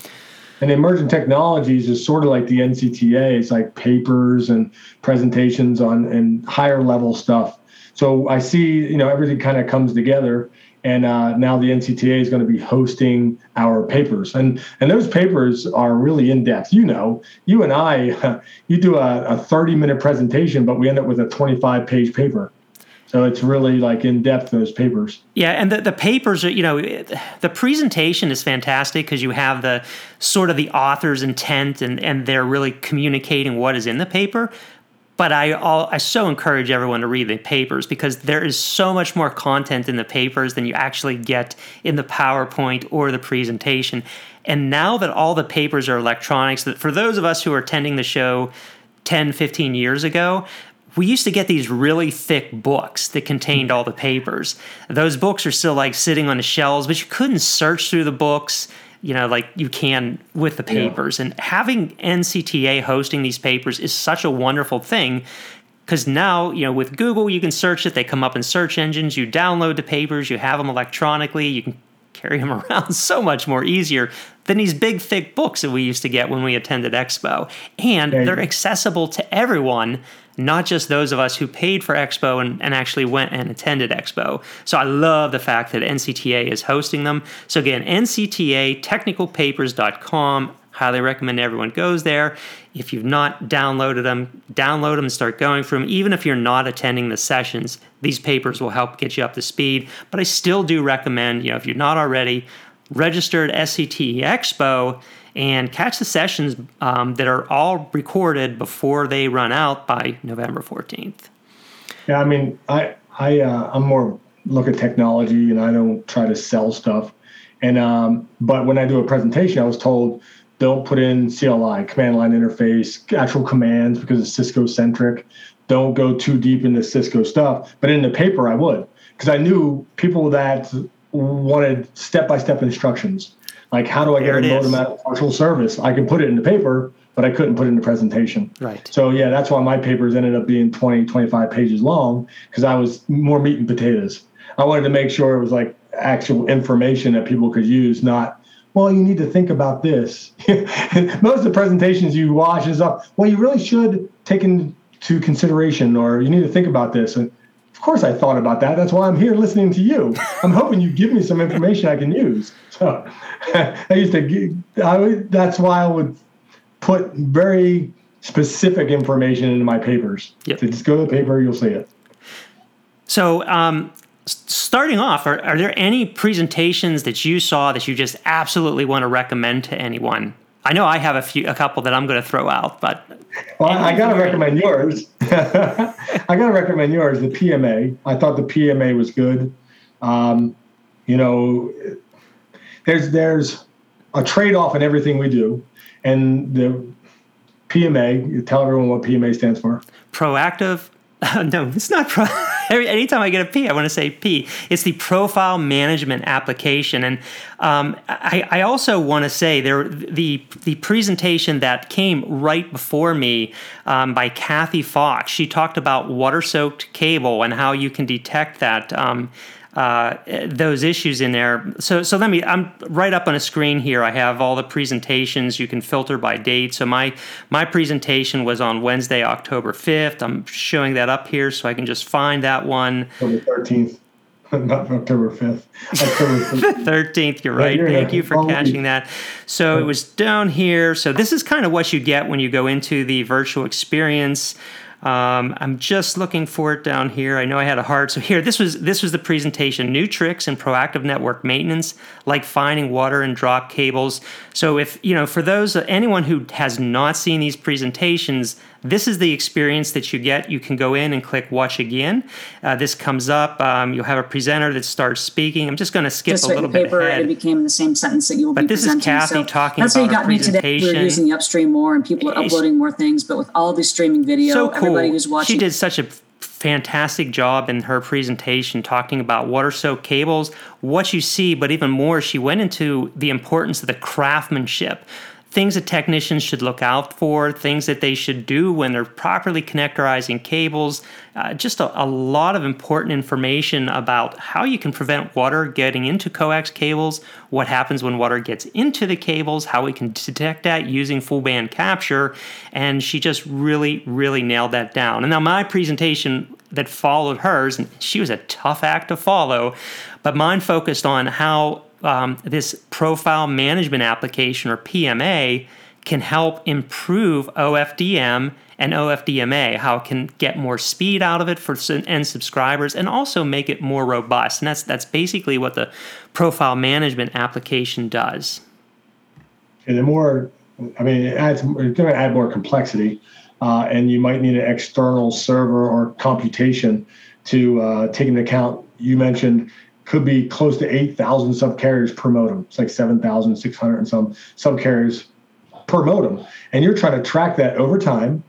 And 0.62 0.72
emerging 0.72 1.10
technologies 1.10 1.90
is 1.90 2.04
sort 2.04 2.24
of 2.24 2.30
like 2.30 2.48
the 2.48 2.60
NCTA. 2.60 3.38
It's 3.38 3.52
like 3.52 3.76
papers 3.76 4.50
and 4.50 4.72
presentations 5.02 5.82
on 5.82 6.06
and 6.06 6.46
higher 6.46 6.82
level 6.82 7.14
stuff 7.14 7.60
so 7.98 8.30
I 8.30 8.38
see, 8.38 8.88
you 8.88 8.96
know, 8.96 9.10
everything 9.10 9.40
kind 9.40 9.58
of 9.58 9.66
comes 9.66 9.92
together. 9.94 10.52
And 10.84 11.04
uh, 11.04 11.36
now 11.36 11.58
the 11.58 11.72
NCTA 11.72 12.22
is 12.22 12.30
going 12.30 12.46
to 12.46 12.48
be 12.48 12.60
hosting 12.60 13.40
our 13.58 13.84
papers, 13.84 14.36
and 14.36 14.64
and 14.80 14.90
those 14.90 15.08
papers 15.08 15.66
are 15.66 15.96
really 15.96 16.32
in 16.32 16.44
depth. 16.46 16.72
You 16.72 16.86
know, 16.86 17.22
you 17.46 17.64
and 17.64 17.74
I, 17.74 18.40
you 18.68 18.78
do 18.80 18.96
a, 18.96 19.24
a 19.24 19.38
30 19.38 19.76
minute 19.76 20.00
presentation, 20.00 20.66
but 20.66 20.80
we 20.80 20.88
end 20.88 21.00
up 21.00 21.06
with 21.06 21.20
a 21.20 21.28
25 21.28 21.88
page 21.88 22.14
paper. 22.14 22.54
So 23.08 23.24
it's 23.24 23.42
really 23.42 23.78
like 23.78 24.04
in 24.04 24.22
depth 24.22 24.52
those 24.52 24.72
papers. 24.72 25.24
Yeah, 25.34 25.52
and 25.52 25.72
the, 25.72 25.80
the 25.80 25.94
papers 25.94 26.44
are, 26.44 26.50
you 26.50 26.62
know, 26.62 26.82
the 26.82 27.50
presentation 27.54 28.32
is 28.32 28.44
fantastic 28.44 29.06
because 29.06 29.24
you 29.24 29.32
have 29.32 29.62
the 29.62 29.84
sort 30.20 30.50
of 30.50 30.58
the 30.58 30.70
author's 30.72 31.24
intent 31.24 31.82
and, 31.82 32.02
and 32.02 32.26
they're 32.26 32.44
really 32.44 32.74
communicating 32.74 33.58
what 33.58 33.78
is 33.78 33.88
in 33.88 33.98
the 33.98 34.06
paper. 34.06 34.52
But 35.18 35.32
I 35.32 35.52
all, 35.54 35.90
I 35.92 35.98
so 35.98 36.30
encourage 36.30 36.70
everyone 36.70 37.02
to 37.02 37.08
read 37.08 37.28
the 37.28 37.38
papers 37.38 37.88
because 37.88 38.18
there 38.20 38.46
is 38.46 38.58
so 38.58 38.94
much 38.94 39.16
more 39.16 39.32
content 39.32 39.90
in 39.90 39.96
the 39.96 40.06
papers 40.06 40.54
than 40.54 40.66
you 40.66 40.74
actually 40.74 41.18
get 41.18 41.56
in 41.84 41.96
the 41.96 42.04
PowerPoint 42.04 42.88
or 42.92 43.12
the 43.12 43.20
presentation. 43.20 44.04
And 44.46 44.70
now 44.70 44.98
that 45.00 45.10
all 45.10 45.34
the 45.36 45.44
papers 45.44 45.90
are 45.90 45.98
electronics, 45.98 46.64
that 46.64 46.78
for 46.78 46.92
those 46.92 47.18
of 47.18 47.26
us 47.26 47.44
who 47.44 47.52
are 47.54 47.58
attending 47.58 47.96
the 47.96 48.04
show 48.04 48.52
10, 49.04 49.32
15 49.32 49.74
years 49.74 50.04
ago, 50.04 50.46
we 50.96 51.06
used 51.06 51.24
to 51.26 51.32
get 51.32 51.48
these 51.48 51.70
really 51.70 52.12
thick 52.12 52.52
books 52.52 53.08
that 53.10 53.26
contained 53.26 53.72
all 53.72 53.84
the 53.84 53.92
papers. 53.92 54.58
Those 54.90 55.16
books 55.16 55.46
are 55.46 55.52
still 55.52 55.76
like 55.76 55.94
sitting 55.94 56.28
on 56.28 56.38
the 56.38 56.44
shelves, 56.44 56.88
but 56.88 57.00
you 57.00 57.08
couldn't 57.10 57.40
search 57.40 57.90
through 57.90 58.04
the 58.04 58.12
books, 58.12 58.68
you 59.02 59.14
know, 59.14 59.28
like 59.28 59.48
you 59.56 59.70
can 59.70 60.20
with 60.34 60.58
the 60.58 60.64
papers. 60.64 61.20
Yeah. 61.20 61.26
And 61.26 61.40
having 61.40 61.96
NCTA 61.98 62.82
hosting 62.82 63.22
these 63.22 63.38
papers 63.38 63.80
is 63.80 63.94
such 63.94 64.24
a 64.24 64.30
wonderful 64.30 64.80
thing 64.80 65.24
because 65.86 66.06
now, 66.06 66.52
you 66.52 66.64
know, 66.64 66.74
with 66.74 66.98
Google, 66.98 67.30
you 67.30 67.40
can 67.40 67.52
search 67.52 67.86
it, 67.86 67.94
they 67.94 68.04
come 68.04 68.22
up 68.22 68.36
in 68.36 68.44
search 68.44 68.78
engines, 68.78 69.16
you 69.16 69.26
download 69.26 69.78
the 69.78 69.84
papers, 69.84 70.30
you 70.30 70.38
have 70.38 70.58
them 70.58 70.70
electronically, 70.70 71.48
you 71.48 71.64
can 71.64 71.82
carry 72.12 72.40
them 72.40 72.52
around 72.70 72.94
so 72.94 73.22
much 73.22 73.48
more 73.48 73.64
easier 73.64 74.12
than 74.46 74.58
these 74.58 74.74
big 74.74 75.00
thick 75.00 75.36
books 75.36 75.62
that 75.62 75.72
we 75.72 75.84
used 75.84 76.02
to 76.02 76.10
get 76.10 76.30
when 76.30 76.44
we 76.44 76.56
attended 76.56 76.94
expo. 76.94 77.50
And 77.80 78.12
they're 78.12 78.40
accessible 78.40 79.08
to 79.10 79.34
everyone 79.34 80.04
not 80.38 80.68
just 80.68 80.88
those 80.88 81.12
of 81.12 81.20
us 81.20 81.36
who 81.36 81.48
paid 81.48 81.84
for 81.84 81.96
expo 81.96 82.40
and, 82.40 82.62
and 82.62 82.74
actually 82.74 83.06
went 83.06 83.34
and 83.34 83.50
attended 83.50 83.90
expo. 83.92 84.42
So 84.66 84.78
i 84.78 84.84
love 84.84 85.32
the 85.32 85.40
fact 85.40 85.72
that 85.72 85.82
ncta 85.82 86.48
is 86.48 86.62
hosting 86.62 87.04
them. 87.04 87.24
So 87.48 87.60
again 87.60 87.84
ncta 87.84 88.82
technicalpapers.com 88.82 90.56
highly 90.72 91.02
recommend 91.02 91.40
everyone 91.40 91.72
goes 91.72 92.04
there. 92.04 92.38
If 92.76 92.94
you've 92.94 93.04
not 93.04 93.50
downloaded 93.50 94.04
them 94.04 94.44
download 94.54 94.98
them 94.98 95.06
and 95.06 95.12
start 95.12 95.40
going 95.40 95.64
through 95.64 95.80
them 95.80 95.90
even 95.90 96.14
if 96.14 96.26
you're 96.26 96.36
not 96.36 96.68
attending 96.68 97.10
the 97.10 97.18
sessions 97.18 97.80
these 98.02 98.20
papers 98.20 98.62
will 98.62 98.70
help 98.70 99.00
get 99.00 99.18
you 99.18 99.24
up 99.24 99.34
to 99.34 99.42
speed. 99.42 99.90
But 100.12 100.20
i 100.20 100.24
still 100.24 100.64
do 100.64 100.84
recommend 100.84 101.44
you 101.44 101.52
know 101.52 101.58
if 101.58 101.66
you're 101.66 101.76
not 101.76 101.98
already 101.98 102.46
registered 102.92 103.52
scte 103.52 104.22
expo 104.22 105.02
and 105.38 105.72
catch 105.72 106.00
the 106.00 106.06
sessions 106.06 106.58
um, 106.82 107.16
that 107.16 107.28
are 107.28 107.50
all 107.50 107.90
recorded 107.94 108.58
before 108.58 109.08
they 109.08 109.30
run 109.30 109.54
out 109.54 109.88
by 109.88 110.18
november 110.24 110.62
14th 110.62 111.30
yeah 112.08 112.20
i 112.20 112.26
mean 112.26 112.60
i 112.68 112.94
i 113.20 113.40
uh, 113.40 113.72
i'm 113.74 113.84
more 113.84 114.20
look 114.46 114.68
at 114.68 114.78
technology 114.78 115.50
and 115.52 115.62
i 115.62 115.72
don't 115.72 116.06
try 116.08 116.26
to 116.26 116.36
sell 116.36 116.72
stuff 116.72 117.14
and 117.62 117.78
um, 117.78 118.28
but 118.42 118.66
when 118.66 118.78
i 118.78 118.86
do 118.86 119.00
a 119.00 119.04
presentation 119.04 119.62
i 119.62 119.66
was 119.66 119.78
told 119.78 120.22
don't 120.60 120.86
put 120.86 120.98
in 120.98 121.30
CLI, 121.30 121.86
command 121.86 122.18
line 122.18 122.32
interface, 122.32 123.14
actual 123.14 123.44
commands 123.44 124.00
because 124.00 124.22
it's 124.22 124.34
Cisco 124.34 124.66
centric. 124.66 125.28
Don't 125.68 125.94
go 125.94 126.16
too 126.16 126.40
deep 126.40 126.66
into 126.66 126.82
Cisco 126.82 127.24
stuff. 127.24 127.76
But 127.80 127.90
in 127.92 128.02
the 128.02 128.10
paper, 128.10 128.50
I 128.50 128.56
would 128.56 128.88
because 129.12 129.30
I 129.30 129.38
knew 129.38 129.86
people 129.98 130.30
that 130.32 130.74
wanted 131.12 131.96
step 131.98 132.28
by 132.28 132.38
step 132.38 132.62
instructions. 132.62 133.36
Like, 133.72 133.88
how 133.88 134.06
do 134.06 134.16
I 134.16 134.22
there 134.22 134.40
get 134.42 134.52
a 134.52 134.56
modem 134.56 134.76
out 134.76 134.88
of 134.88 135.04
partial 135.04 135.32
service? 135.32 135.80
I 135.80 135.94
can 135.94 136.08
put 136.08 136.22
it 136.22 136.30
in 136.30 136.36
the 136.36 136.42
paper, 136.42 136.92
but 137.16 137.26
I 137.26 137.32
couldn't 137.32 137.56
put 137.56 137.66
it 137.66 137.70
in 137.70 137.76
the 137.76 137.82
presentation. 137.82 138.52
Right. 138.62 138.88
So, 138.94 139.10
yeah, 139.10 139.30
that's 139.30 139.50
why 139.50 139.62
my 139.62 139.78
papers 139.78 140.16
ended 140.16 140.36
up 140.36 140.48
being 140.48 140.72
20, 140.72 141.06
25 141.06 141.52
pages 141.52 141.82
long 141.82 142.28
because 142.50 142.64
I 142.64 142.76
was 142.76 143.08
more 143.10 143.40
meat 143.40 143.60
and 143.60 143.68
potatoes. 143.68 144.24
I 144.58 144.64
wanted 144.64 144.84
to 144.84 144.90
make 144.90 145.10
sure 145.10 145.36
it 145.36 145.42
was 145.42 145.52
like 145.52 145.76
actual 145.94 146.48
information 146.48 147.14
that 147.14 147.26
people 147.26 147.52
could 147.52 147.66
use, 147.66 148.04
not 148.04 148.42
well, 148.78 148.94
you 148.94 149.04
need 149.04 149.18
to 149.18 149.26
think 149.26 149.50
about 149.50 149.82
this. 149.82 150.34
Most 150.48 151.40
of 151.40 151.44
the 151.46 151.52
presentations 151.52 152.16
you 152.16 152.32
watch 152.32 152.68
is 152.68 152.80
up, 152.80 153.06
well, 153.16 153.28
you 153.28 153.36
really 153.36 153.58
should 153.58 154.08
take 154.24 154.44
into 154.44 155.20
consideration, 155.20 155.96
or 155.96 156.22
you 156.22 156.30
need 156.30 156.42
to 156.42 156.48
think 156.48 156.68
about 156.68 156.94
this. 156.94 157.16
And 157.16 157.32
of 157.78 157.82
course, 157.84 158.04
I 158.04 158.12
thought 158.12 158.40
about 158.40 158.60
that. 158.62 158.76
That's 158.76 158.92
why 158.92 159.08
I'm 159.08 159.16
here 159.16 159.36
listening 159.36 159.72
to 159.74 159.82
you. 159.82 160.16
I'm 160.42 160.52
hoping 160.52 160.82
you 160.82 160.90
give 160.90 161.14
me 161.14 161.22
some 161.22 161.40
information 161.40 161.88
I 161.88 161.96
can 161.96 162.12
use. 162.12 162.52
So 162.78 163.04
I 163.56 163.94
used 163.96 164.12
to, 164.12 164.56
I, 164.84 164.98
would, 164.98 165.32
that's 165.32 165.58
why 165.58 165.82
I 165.84 165.88
would 165.88 166.16
put 166.80 167.12
very 167.14 167.92
specific 168.22 168.90
information 168.90 169.50
into 169.50 169.66
my 169.66 169.80
papers. 169.80 170.34
Yep. 170.46 170.60
So 170.60 170.68
just 170.68 170.86
go 170.86 170.96
to 170.98 171.02
the 171.02 171.10
paper, 171.10 171.42
you'll 171.42 171.56
see 171.56 171.70
it. 171.70 171.90
So, 173.08 173.44
um, 173.48 173.92
starting 174.28 175.00
off, 175.00 175.26
are, 175.26 175.44
are 175.44 175.58
there 175.58 175.74
any 175.76 176.06
presentations 176.06 177.02
that 177.02 177.26
you 177.26 177.40
saw 177.40 177.72
that 177.72 177.88
you 177.88 177.96
just 177.96 178.16
absolutely 178.26 178.86
want 178.86 179.02
to 179.02 179.08
recommend 179.08 179.64
to 179.64 179.76
anyone? 179.76 180.36
I 180.68 180.74
know 180.74 180.84
I 180.84 180.98
have 180.98 181.16
a 181.16 181.22
few, 181.22 181.48
a 181.48 181.54
couple 181.54 181.82
that 181.84 181.94
I'm 181.94 182.08
going 182.08 182.22
to 182.22 182.28
throw 182.28 182.50
out, 182.50 182.82
but 182.82 183.08
well, 183.58 183.70
I 183.70 183.98
got 183.98 184.12
to 184.12 184.20
recommend 184.20 184.60
yours. 184.60 185.08
I 185.22 185.96
got 186.28 186.48
to 186.48 186.52
recommend 186.52 186.92
yours. 186.92 187.22
The 187.22 187.30
PMA. 187.30 187.96
I 188.06 188.16
thought 188.18 188.36
the 188.36 188.44
PMA 188.44 188.98
was 188.98 189.10
good. 189.10 189.54
Um, 190.02 190.58
you 191.06 191.16
know, 191.16 191.74
there's 192.86 193.12
there's 193.12 193.64
a 194.14 194.22
trade 194.22 194.56
off 194.56 194.76
in 194.76 194.84
everything 194.84 195.18
we 195.20 195.30
do, 195.30 195.66
and 196.04 196.54
the 196.54 196.86
PMA. 197.70 198.46
Tell 198.46 198.62
everyone 198.62 198.90
what 198.90 199.04
PMA 199.04 199.34
stands 199.36 199.62
for. 199.62 199.82
Proactive. 200.12 200.90
no, 201.50 201.72
it's 201.74 201.90
not. 201.90 202.10
Pro- 202.10 202.26
Every, 202.70 202.88
anytime 202.88 203.22
I 203.22 203.30
get 203.30 203.42
a 203.42 203.50
P, 203.50 203.68
I 203.70 203.74
want 203.74 203.86
to 203.86 203.90
say 203.90 204.10
P. 204.10 204.48
It's 204.70 204.84
the 204.84 204.94
profile 204.94 205.58
management 205.58 206.24
application, 206.26 207.04
and 207.04 207.20
um, 207.60 207.96
I, 208.10 208.48
I, 208.52 208.62
also 208.62 209.00
want 209.00 209.24
to 209.24 209.30
say 209.30 209.62
there 209.62 209.88
the 209.88 210.44
the 210.64 210.76
presentation 210.76 211.60
that 211.62 211.90
came 211.90 212.24
right 212.28 212.70
before 212.72 213.14
me 213.14 213.54
um, 213.86 214.14
by 214.14 214.30
Kathy 214.30 214.82
Fox. 214.82 215.32
She 215.32 215.48
talked 215.48 215.78
about 215.78 216.10
water 216.10 216.42
soaked 216.42 216.92
cable 216.94 217.44
and 217.44 217.54
how 217.54 217.72
you 217.72 217.90
can 217.90 218.06
detect 218.06 218.60
that. 218.60 218.92
Um, 218.94 219.32
uh, 219.78 220.18
those 220.48 220.82
issues 220.82 221.22
in 221.22 221.34
there. 221.34 221.72
So, 221.80 222.02
so 222.02 222.18
let 222.18 222.32
me. 222.32 222.44
I'm 222.44 222.72
right 222.90 223.14
up 223.14 223.28
on 223.28 223.36
a 223.36 223.40
screen 223.40 223.78
here. 223.78 224.04
I 224.04 224.10
have 224.10 224.42
all 224.42 224.56
the 224.56 224.64
presentations. 224.64 225.60
You 225.60 225.68
can 225.68 225.82
filter 225.82 226.18
by 226.18 226.36
date. 226.38 226.74
So 226.74 226.88
my 226.88 227.16
my 227.52 227.64
presentation 227.64 228.44
was 228.44 228.60
on 228.60 228.82
Wednesday, 228.82 229.24
October 229.24 229.74
5th. 229.74 230.24
I'm 230.24 230.44
showing 230.48 230.96
that 230.96 231.10
up 231.10 231.28
here, 231.28 231.52
so 231.52 231.70
I 231.70 231.76
can 231.76 231.86
just 231.86 232.06
find 232.06 232.44
that 232.44 232.66
one. 232.66 233.08
October 233.22 233.38
13th. 233.38 234.00
Not 234.52 234.90
October 234.90 235.30
5th. 235.30 235.62
October 235.92 236.80
13th, 236.82 237.44
you're 237.44 237.54
right. 237.54 237.80
Thank 237.80 238.14
you 238.14 238.24
for 238.24 238.48
catching 238.48 238.82
that. 238.84 239.08
So 239.46 239.78
it 239.78 239.84
was 239.84 240.06
down 240.06 240.50
here. 240.50 240.96
So 240.96 241.14
this 241.14 241.32
is 241.32 241.44
kind 241.44 241.66
of 241.68 241.72
what 241.72 241.94
you 241.94 242.00
get 242.00 242.28
when 242.28 242.40
you 242.40 242.50
go 242.50 242.66
into 242.66 243.06
the 243.06 243.24
virtual 243.24 243.66
experience. 243.66 244.56
Um, 245.08 245.56
I'm 245.62 245.80
just 245.80 246.18
looking 246.18 246.46
for 246.46 246.74
it 246.74 246.84
down 246.84 247.10
here. 247.10 247.38
I 247.38 247.46
know 247.46 247.58
I 247.58 247.64
had 247.64 247.78
a 247.78 247.84
hard. 247.84 248.12
So 248.12 248.20
here, 248.20 248.42
this 248.42 248.60
was 248.60 248.82
this 248.82 249.02
was 249.02 249.14
the 249.14 249.18
presentation: 249.18 249.94
new 249.94 250.06
tricks 250.06 250.50
in 250.50 250.58
proactive 250.58 251.06
network 251.06 251.46
maintenance, 251.46 251.94
like 252.26 252.44
finding 252.44 252.90
water 252.90 253.22
and 253.22 253.34
drop 253.34 253.70
cables. 253.70 254.20
So 254.54 254.78
if 254.78 255.00
you 255.04 255.16
know, 255.16 255.26
for 255.26 255.42
those 255.42 255.78
anyone 255.78 256.26
who 256.26 256.46
has 256.52 256.78
not 256.78 257.16
seen 257.16 257.40
these 257.40 257.56
presentations, 257.56 258.58
this 258.82 259.08
is 259.08 259.18
the 259.18 259.32
experience 259.32 259.92
that 259.92 260.14
you 260.14 260.20
get. 260.20 260.50
You 260.50 260.60
can 260.60 260.76
go 260.76 260.94
in 260.94 261.14
and 261.14 261.24
click 261.24 261.52
watch 261.52 261.80
again. 261.80 262.24
Uh, 262.64 262.76
this 262.76 262.96
comes 262.96 263.30
up. 263.30 263.60
Um, 263.62 263.94
you'll 263.94 264.06
have 264.06 264.18
a 264.18 264.24
presenter 264.24 264.74
that 264.74 264.86
starts 264.86 265.22
speaking. 265.22 265.68
I'm 265.68 265.76
just 265.76 265.94
going 265.94 266.04
to 266.04 266.10
skip 266.10 266.34
just 266.34 266.46
a 266.46 266.48
little 266.48 266.70
bit 266.70 266.86
paper, 266.86 267.02
ahead. 267.02 267.22
It 267.22 267.28
became 267.28 267.64
the 267.64 267.70
same 267.70 267.96
sentence 267.96 268.28
that 268.28 268.36
you 268.36 268.48
will 268.48 268.54
but 268.54 268.62
be 268.62 268.68
this 268.68 268.82
presenting. 268.82 269.00
is 269.00 269.06
Kathy 269.06 269.34
so 269.36 269.44
talking 269.44 269.84
that's 269.84 269.96
about 269.96 270.06
how 270.06 270.12
you 270.12 270.18
got 270.18 270.28
me 270.28 270.40
today. 270.40 270.80
We're 270.80 271.02
using 271.02 271.26
the 271.26 271.34
upstream 271.34 271.72
more, 271.72 271.96
and 271.96 272.06
people 272.06 272.30
are 272.30 272.38
uploading 272.38 272.78
more 272.78 272.92
things. 272.92 273.24
But 273.24 273.38
with 273.38 273.50
all 273.56 273.74
the 273.74 273.84
streaming 273.84 274.26
video, 274.26 274.54
so 274.54 274.70
cool. 274.70 274.78
everybody 274.78 275.10
who's 275.10 275.28
watching, 275.28 275.56
she 275.56 275.60
did 275.60 275.74
such 275.74 276.00
a 276.00 276.08
fantastic 276.40 277.30
job 277.32 277.70
in 277.70 277.84
her 277.84 278.02
presentation 278.02 278.82
talking 278.82 279.20
about 279.20 279.48
water 279.48 279.70
soaked 279.70 280.04
cables, 280.04 280.54
what 280.82 281.14
you 281.14 281.22
see, 281.22 281.54
but 281.54 281.72
even 281.72 281.92
more, 281.92 282.20
she 282.20 282.40
went 282.40 282.62
into 282.62 283.12
the 283.16 283.30
importance 283.30 283.82
of 283.82 283.88
the 283.88 283.94
craftsmanship 283.94 285.06
things 285.50 285.76
that 285.76 285.88
technicians 285.88 286.44
should 286.44 286.62
look 286.62 286.82
out 286.82 287.14
for, 287.14 287.52
things 287.52 287.86
that 287.86 288.02
they 288.02 288.14
should 288.14 288.46
do 288.46 288.72
when 288.72 288.92
they're 288.92 289.06
properly 289.06 289.62
connectorizing 289.62 290.44
cables, 290.44 291.02
uh, 291.36 291.54
just 291.54 291.80
a, 291.80 292.04
a, 292.04 292.06
lot 292.06 292.56
of 292.56 292.66
important 292.66 293.14
information 293.14 293.88
about 293.90 294.38
how 294.38 294.64
you 294.64 294.78
can 294.78 294.92
prevent 294.92 295.34
water 295.36 295.66
getting 295.66 296.06
into 296.06 296.30
coax 296.30 296.70
cables, 296.70 297.24
what 297.50 297.68
happens 297.68 298.04
when 298.04 298.18
water 298.18 298.40
gets 298.40 298.66
into 298.66 299.08
the 299.08 299.16
cables, 299.16 299.66
how 299.66 299.84
we 299.84 299.94
can 299.94 300.12
detect 300.12 300.64
that 300.64 300.88
using 300.88 301.22
full 301.22 301.42
band 301.42 301.72
capture. 301.72 302.36
And 302.74 303.02
she 303.02 303.20
just 303.20 303.46
really, 303.46 304.04
really 304.06 304.44
nailed 304.44 304.72
that 304.72 304.94
down. 304.94 305.24
And 305.24 305.32
now 305.32 305.40
my 305.40 305.64
presentation 305.64 306.54
that 306.72 306.90
followed 306.90 307.38
hers, 307.38 307.80
and 307.80 307.88
she 308.00 308.20
was 308.20 308.30
a 308.30 308.38
tough 308.38 308.84
act 308.84 309.08
to 309.08 309.16
follow, 309.16 309.74
but 310.24 310.36
mine 310.36 310.60
focused 310.60 311.06
on 311.06 311.26
how 311.26 311.84
um, 312.04 312.38
this 312.44 312.76
profile 312.90 313.48
management 313.48 314.04
application 314.04 314.72
or 314.72 314.78
PMA 314.78 315.68
can 316.06 316.22
help 316.22 316.66
improve 316.68 317.48
OFDM 317.56 318.54
and 318.80 318.94
OFDMA, 318.94 319.78
how 319.78 319.98
it 319.98 320.06
can 320.06 320.30
get 320.38 320.58
more 320.58 320.78
speed 320.78 321.22
out 321.22 321.42
of 321.42 321.50
it 321.50 321.58
for 321.58 321.76
end 322.06 322.28
subscribers 322.28 322.96
and 322.96 323.10
also 323.10 323.44
make 323.44 323.70
it 323.70 323.82
more 323.82 324.06
robust. 324.06 324.62
And 324.62 324.68
that's 324.68 324.84
that's 324.84 325.06
basically 325.06 325.58
what 325.58 325.74
the 325.74 325.92
profile 326.34 326.76
management 326.76 327.32
application 327.34 328.08
does. 328.08 328.62
And 329.88 329.98
the 329.98 330.04
more, 330.04 330.52
I 331.00 331.04
mean, 331.04 331.26
it 331.26 331.38
adds, 331.38 331.62
it's 331.62 331.68
going 331.72 331.94
to 331.94 332.16
add 332.16 332.34
more 332.34 332.52
complexity, 332.52 333.22
uh, 333.62 333.88
and 333.90 334.12
you 334.12 334.20
might 334.20 334.42
need 334.42 334.56
an 334.56 334.70
external 334.70 335.32
server 335.32 335.90
or 335.90 336.12
computation 336.20 337.06
to 337.46 337.82
uh, 337.82 338.08
take 338.10 338.28
into 338.28 338.42
account. 338.42 338.86
You 339.00 339.18
mentioned 339.18 339.72
could 340.08 340.24
be 340.24 340.48
close 340.48 340.78
to 340.78 340.88
8,000 340.88 341.52
subcarriers 341.52 342.16
per 342.16 342.30
modem. 342.30 342.66
It's 342.70 342.80
like 342.80 342.90
7,600 342.90 343.98
and 343.98 344.08
some 344.08 344.34
subcarriers 344.56 345.26
per 345.88 346.02
modem. 346.02 346.46
And 346.72 346.84
you're 346.84 346.98
trying 346.98 347.22
to 347.22 347.30
track 347.30 347.58
that 347.58 347.76
over 347.76 348.00
time 348.00 348.42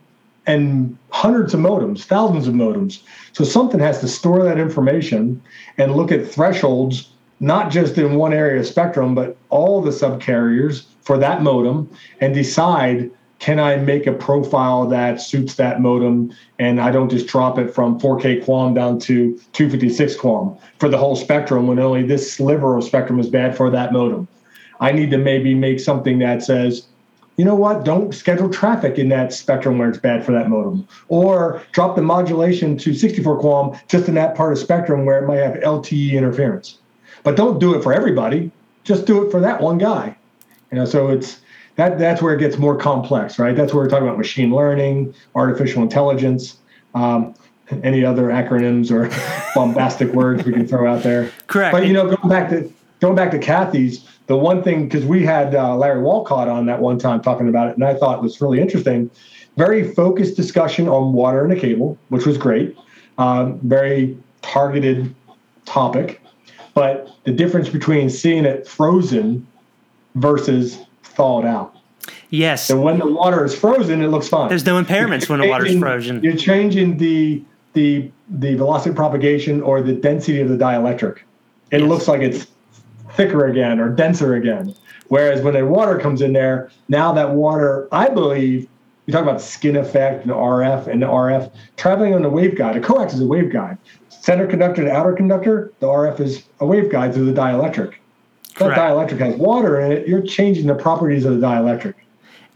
and 0.47 0.97
hundreds 1.11 1.55
of 1.55 1.61
modems, 1.61 2.05
thousands 2.05 2.47
of 2.47 2.55
modems. 2.55 3.01
So 3.33 3.43
something 3.43 3.81
has 3.81 4.01
to 4.01 4.09
store 4.09 4.45
that 4.45 4.59
information 4.59 5.43
and 5.79 5.97
look 5.97 6.13
at 6.13 6.29
thresholds, 6.29 7.11
not 7.41 7.73
just 7.73 7.99
in 7.99 8.15
one 8.15 8.33
area 8.33 8.61
of 8.61 8.67
spectrum, 8.67 9.17
but 9.17 9.37
all 9.51 9.83
the 9.83 9.91
subcarriers 9.91 10.85
for 11.03 11.19
that 11.19 11.43
modem 11.43 11.91
and 12.21 12.35
decide 12.35 13.11
can 13.39 13.61
I 13.61 13.77
make 13.77 14.07
a 14.07 14.13
profile 14.13 14.87
that 14.89 15.21
suits 15.21 15.55
that 15.55 15.81
modem 15.81 16.33
and 16.59 16.81
I 16.81 16.91
don't 16.91 17.09
just 17.09 17.29
drop 17.29 17.59
it 17.59 17.73
from 17.73 18.01
4K 18.01 18.45
QAM 18.45 18.75
down 18.75 18.99
to 19.01 19.39
256 19.53 20.17
QAM 20.17 20.59
for 20.79 20.89
the 20.89 20.99
whole 20.99 21.15
spectrum 21.15 21.69
when 21.69 21.79
only 21.79 22.03
this 22.03 22.33
sliver 22.33 22.77
of 22.77 22.85
spectrum 22.85 23.21
is 23.21 23.29
bad 23.29 23.57
for 23.57 23.71
that 23.71 23.93
modem? 23.93 24.27
I 24.81 24.93
need 24.93 25.11
to 25.11 25.19
maybe 25.19 25.55
make 25.55 25.79
something 25.81 26.19
that 26.19 26.43
says, 26.43 26.87
you 27.37 27.45
know 27.45 27.55
what, 27.55 27.85
don't 27.85 28.13
schedule 28.13 28.51
traffic 28.51 28.99
in 28.99 29.09
that 29.11 29.33
spectrum 29.33 29.79
where 29.79 29.89
it's 29.89 29.99
bad 29.99 30.25
for 30.25 30.33
that 30.33 30.49
modem. 30.49 30.87
Or 31.07 31.63
drop 31.71 31.95
the 31.95 32.03
modulation 32.03 32.77
to 32.79 32.93
64 32.93 33.41
QAM 33.41 33.81
just 33.87 34.09
in 34.09 34.15
that 34.15 34.35
part 34.35 34.53
of 34.53 34.59
spectrum 34.59 35.07
where 35.07 35.23
it 35.23 35.27
might 35.29 35.37
have 35.37 35.55
LTE 35.55 36.13
interference. 36.13 36.79
But 37.23 37.37
don't 37.37 37.61
do 37.61 37.75
it 37.75 37.83
for 37.85 37.93
everybody, 37.93 38.51
just 38.83 39.07
do 39.07 39.25
it 39.25 39.31
for 39.31 39.41
that 39.41 39.61
one 39.61 39.79
guy. 39.79 40.17
You 40.73 40.79
know, 40.79 40.85
so 40.85 41.09
it's 41.09 41.41
that 41.79 41.97
that's 41.97 42.21
where 42.21 42.35
it 42.35 42.41
gets 42.41 42.59
more 42.59 42.77
complex, 42.77 43.39
right? 43.39 43.55
That's 43.55 43.73
where 43.73 43.85
we're 43.85 43.89
talking 43.89 44.07
about 44.07 44.19
machine 44.19 44.53
learning, 44.53 45.15
artificial 45.37 45.81
intelligence, 45.81 46.59
um, 46.97 47.37
any 47.85 48.05
other 48.05 48.25
acronyms 48.25 48.91
or 48.91 49.09
bombastic 49.55 50.13
words 50.13 50.45
we 50.45 50.53
can 50.53 50.67
throw 50.67 50.93
out 50.93 51.05
there. 51.05 51.31
Correct. 51.47 51.73
But 51.73 51.87
you 51.87 51.93
know, 51.93 52.05
going 52.05 52.29
back 52.29 52.51
to 52.51 52.71
going 52.99 53.15
back 53.15 53.31
to 53.31 53.39
Kathy's, 53.39 54.05
the 54.27 54.37
one 54.37 54.61
thing 54.65 54.89
because 54.89 55.07
we 55.07 55.25
had 55.25 55.55
uh, 55.55 55.77
Larry 55.77 56.03
Wolcott 56.03 56.49
on 56.49 56.67
that 56.67 56.81
one 56.81 56.99
time 56.99 57.23
talking 57.23 57.49
about 57.49 57.69
it, 57.69 57.77
and 57.77 57.85
I 57.85 57.95
thought 57.95 58.19
it 58.19 58.23
was 58.23 58.41
really 58.41 58.61
interesting. 58.61 59.09
Very 59.57 59.95
focused 59.95 60.35
discussion 60.35 60.89
on 60.89 61.13
water 61.13 61.45
and 61.45 61.53
a 61.53 61.57
cable, 61.57 61.97
which 62.09 62.27
was 62.27 62.37
great. 62.37 62.77
Um, 63.19 63.61
very 63.61 64.19
targeted 64.43 65.15
topic, 65.65 66.23
but 66.75 67.09
the 67.23 67.33
difference 67.33 67.69
between 67.69 68.11
seeing 68.11 68.45
it 68.45 68.67
frozen 68.67 69.47
versus 70.17 70.85
thawed 71.19 71.45
out. 71.45 71.77
Yes. 72.31 72.71
And 72.71 72.83
when 72.83 72.99
the 72.99 73.07
water 73.07 73.45
is 73.45 73.55
frozen, 73.55 74.01
it 74.01 74.09
looks 74.09 74.29
fine. 74.29 74.49
There's 74.49 74.65
no 74.65 74.83
impairments 74.83 75.29
when 75.29 75.41
the 75.41 75.49
water 75.49 75.67
is 75.67 75.79
frozen. 75.79 76.23
You're 76.23 76.37
changing 76.37 76.97
the 76.97 77.43
the 77.75 78.11
the 78.31 78.55
velocity 78.55 78.91
of 78.91 78.97
propagation 78.97 79.61
or 79.61 79.83
the 79.83 79.93
density 79.93 80.41
of 80.41 80.49
the 80.49 80.57
dielectric. 80.57 81.19
It 81.71 81.81
yes. 81.81 81.89
looks 81.89 82.09
like 82.09 82.23
it's 82.23 82.47
thicker 83.15 83.47
again 83.47 83.81
or 83.81 83.91
denser 83.91 84.35
again. 84.37 84.75
Whereas 85.09 85.43
when 85.43 85.55
the 85.55 85.67
water 85.67 85.99
comes 85.99 86.23
in 86.23 86.33
there, 86.35 86.71
now 86.89 87.13
that 87.13 87.31
water, 87.31 87.89
I 87.93 88.09
believe, 88.11 88.69
you 89.07 89.13
talk 89.13 89.23
about 89.23 89.41
skin 89.41 89.77
effect 89.77 90.25
and 90.25 90.33
RF 90.33 90.87
and 90.87 91.01
the 91.03 91.07
RF 91.07 91.51
traveling 91.77 92.15
on 92.15 92.23
the 92.23 92.31
waveguide. 92.31 92.77
A 92.77 92.81
coax 92.81 93.15
is 93.15 93.21
a 93.21 93.25
waveguide. 93.25 93.79
Center 94.11 94.47
conductor 94.47 94.85
to 94.85 94.91
outer 94.91 95.15
conductor, 95.15 95.73
the 95.81 95.87
RF 95.87 96.21
is 96.21 96.45
a 96.61 96.65
waveguide 96.65 97.15
through 97.15 97.33
the 97.33 97.41
dielectric 97.41 97.95
that 98.59 98.79
dielectric 98.79 99.19
has 99.19 99.37
water 99.37 99.81
in 99.81 99.93
it, 99.93 100.09
you're 100.09 100.23
changing 100.23 100.67
the 100.67 100.75
properties 100.75 101.25
of 101.25 101.41
the 101.41 101.47
dielectric. 101.47 101.95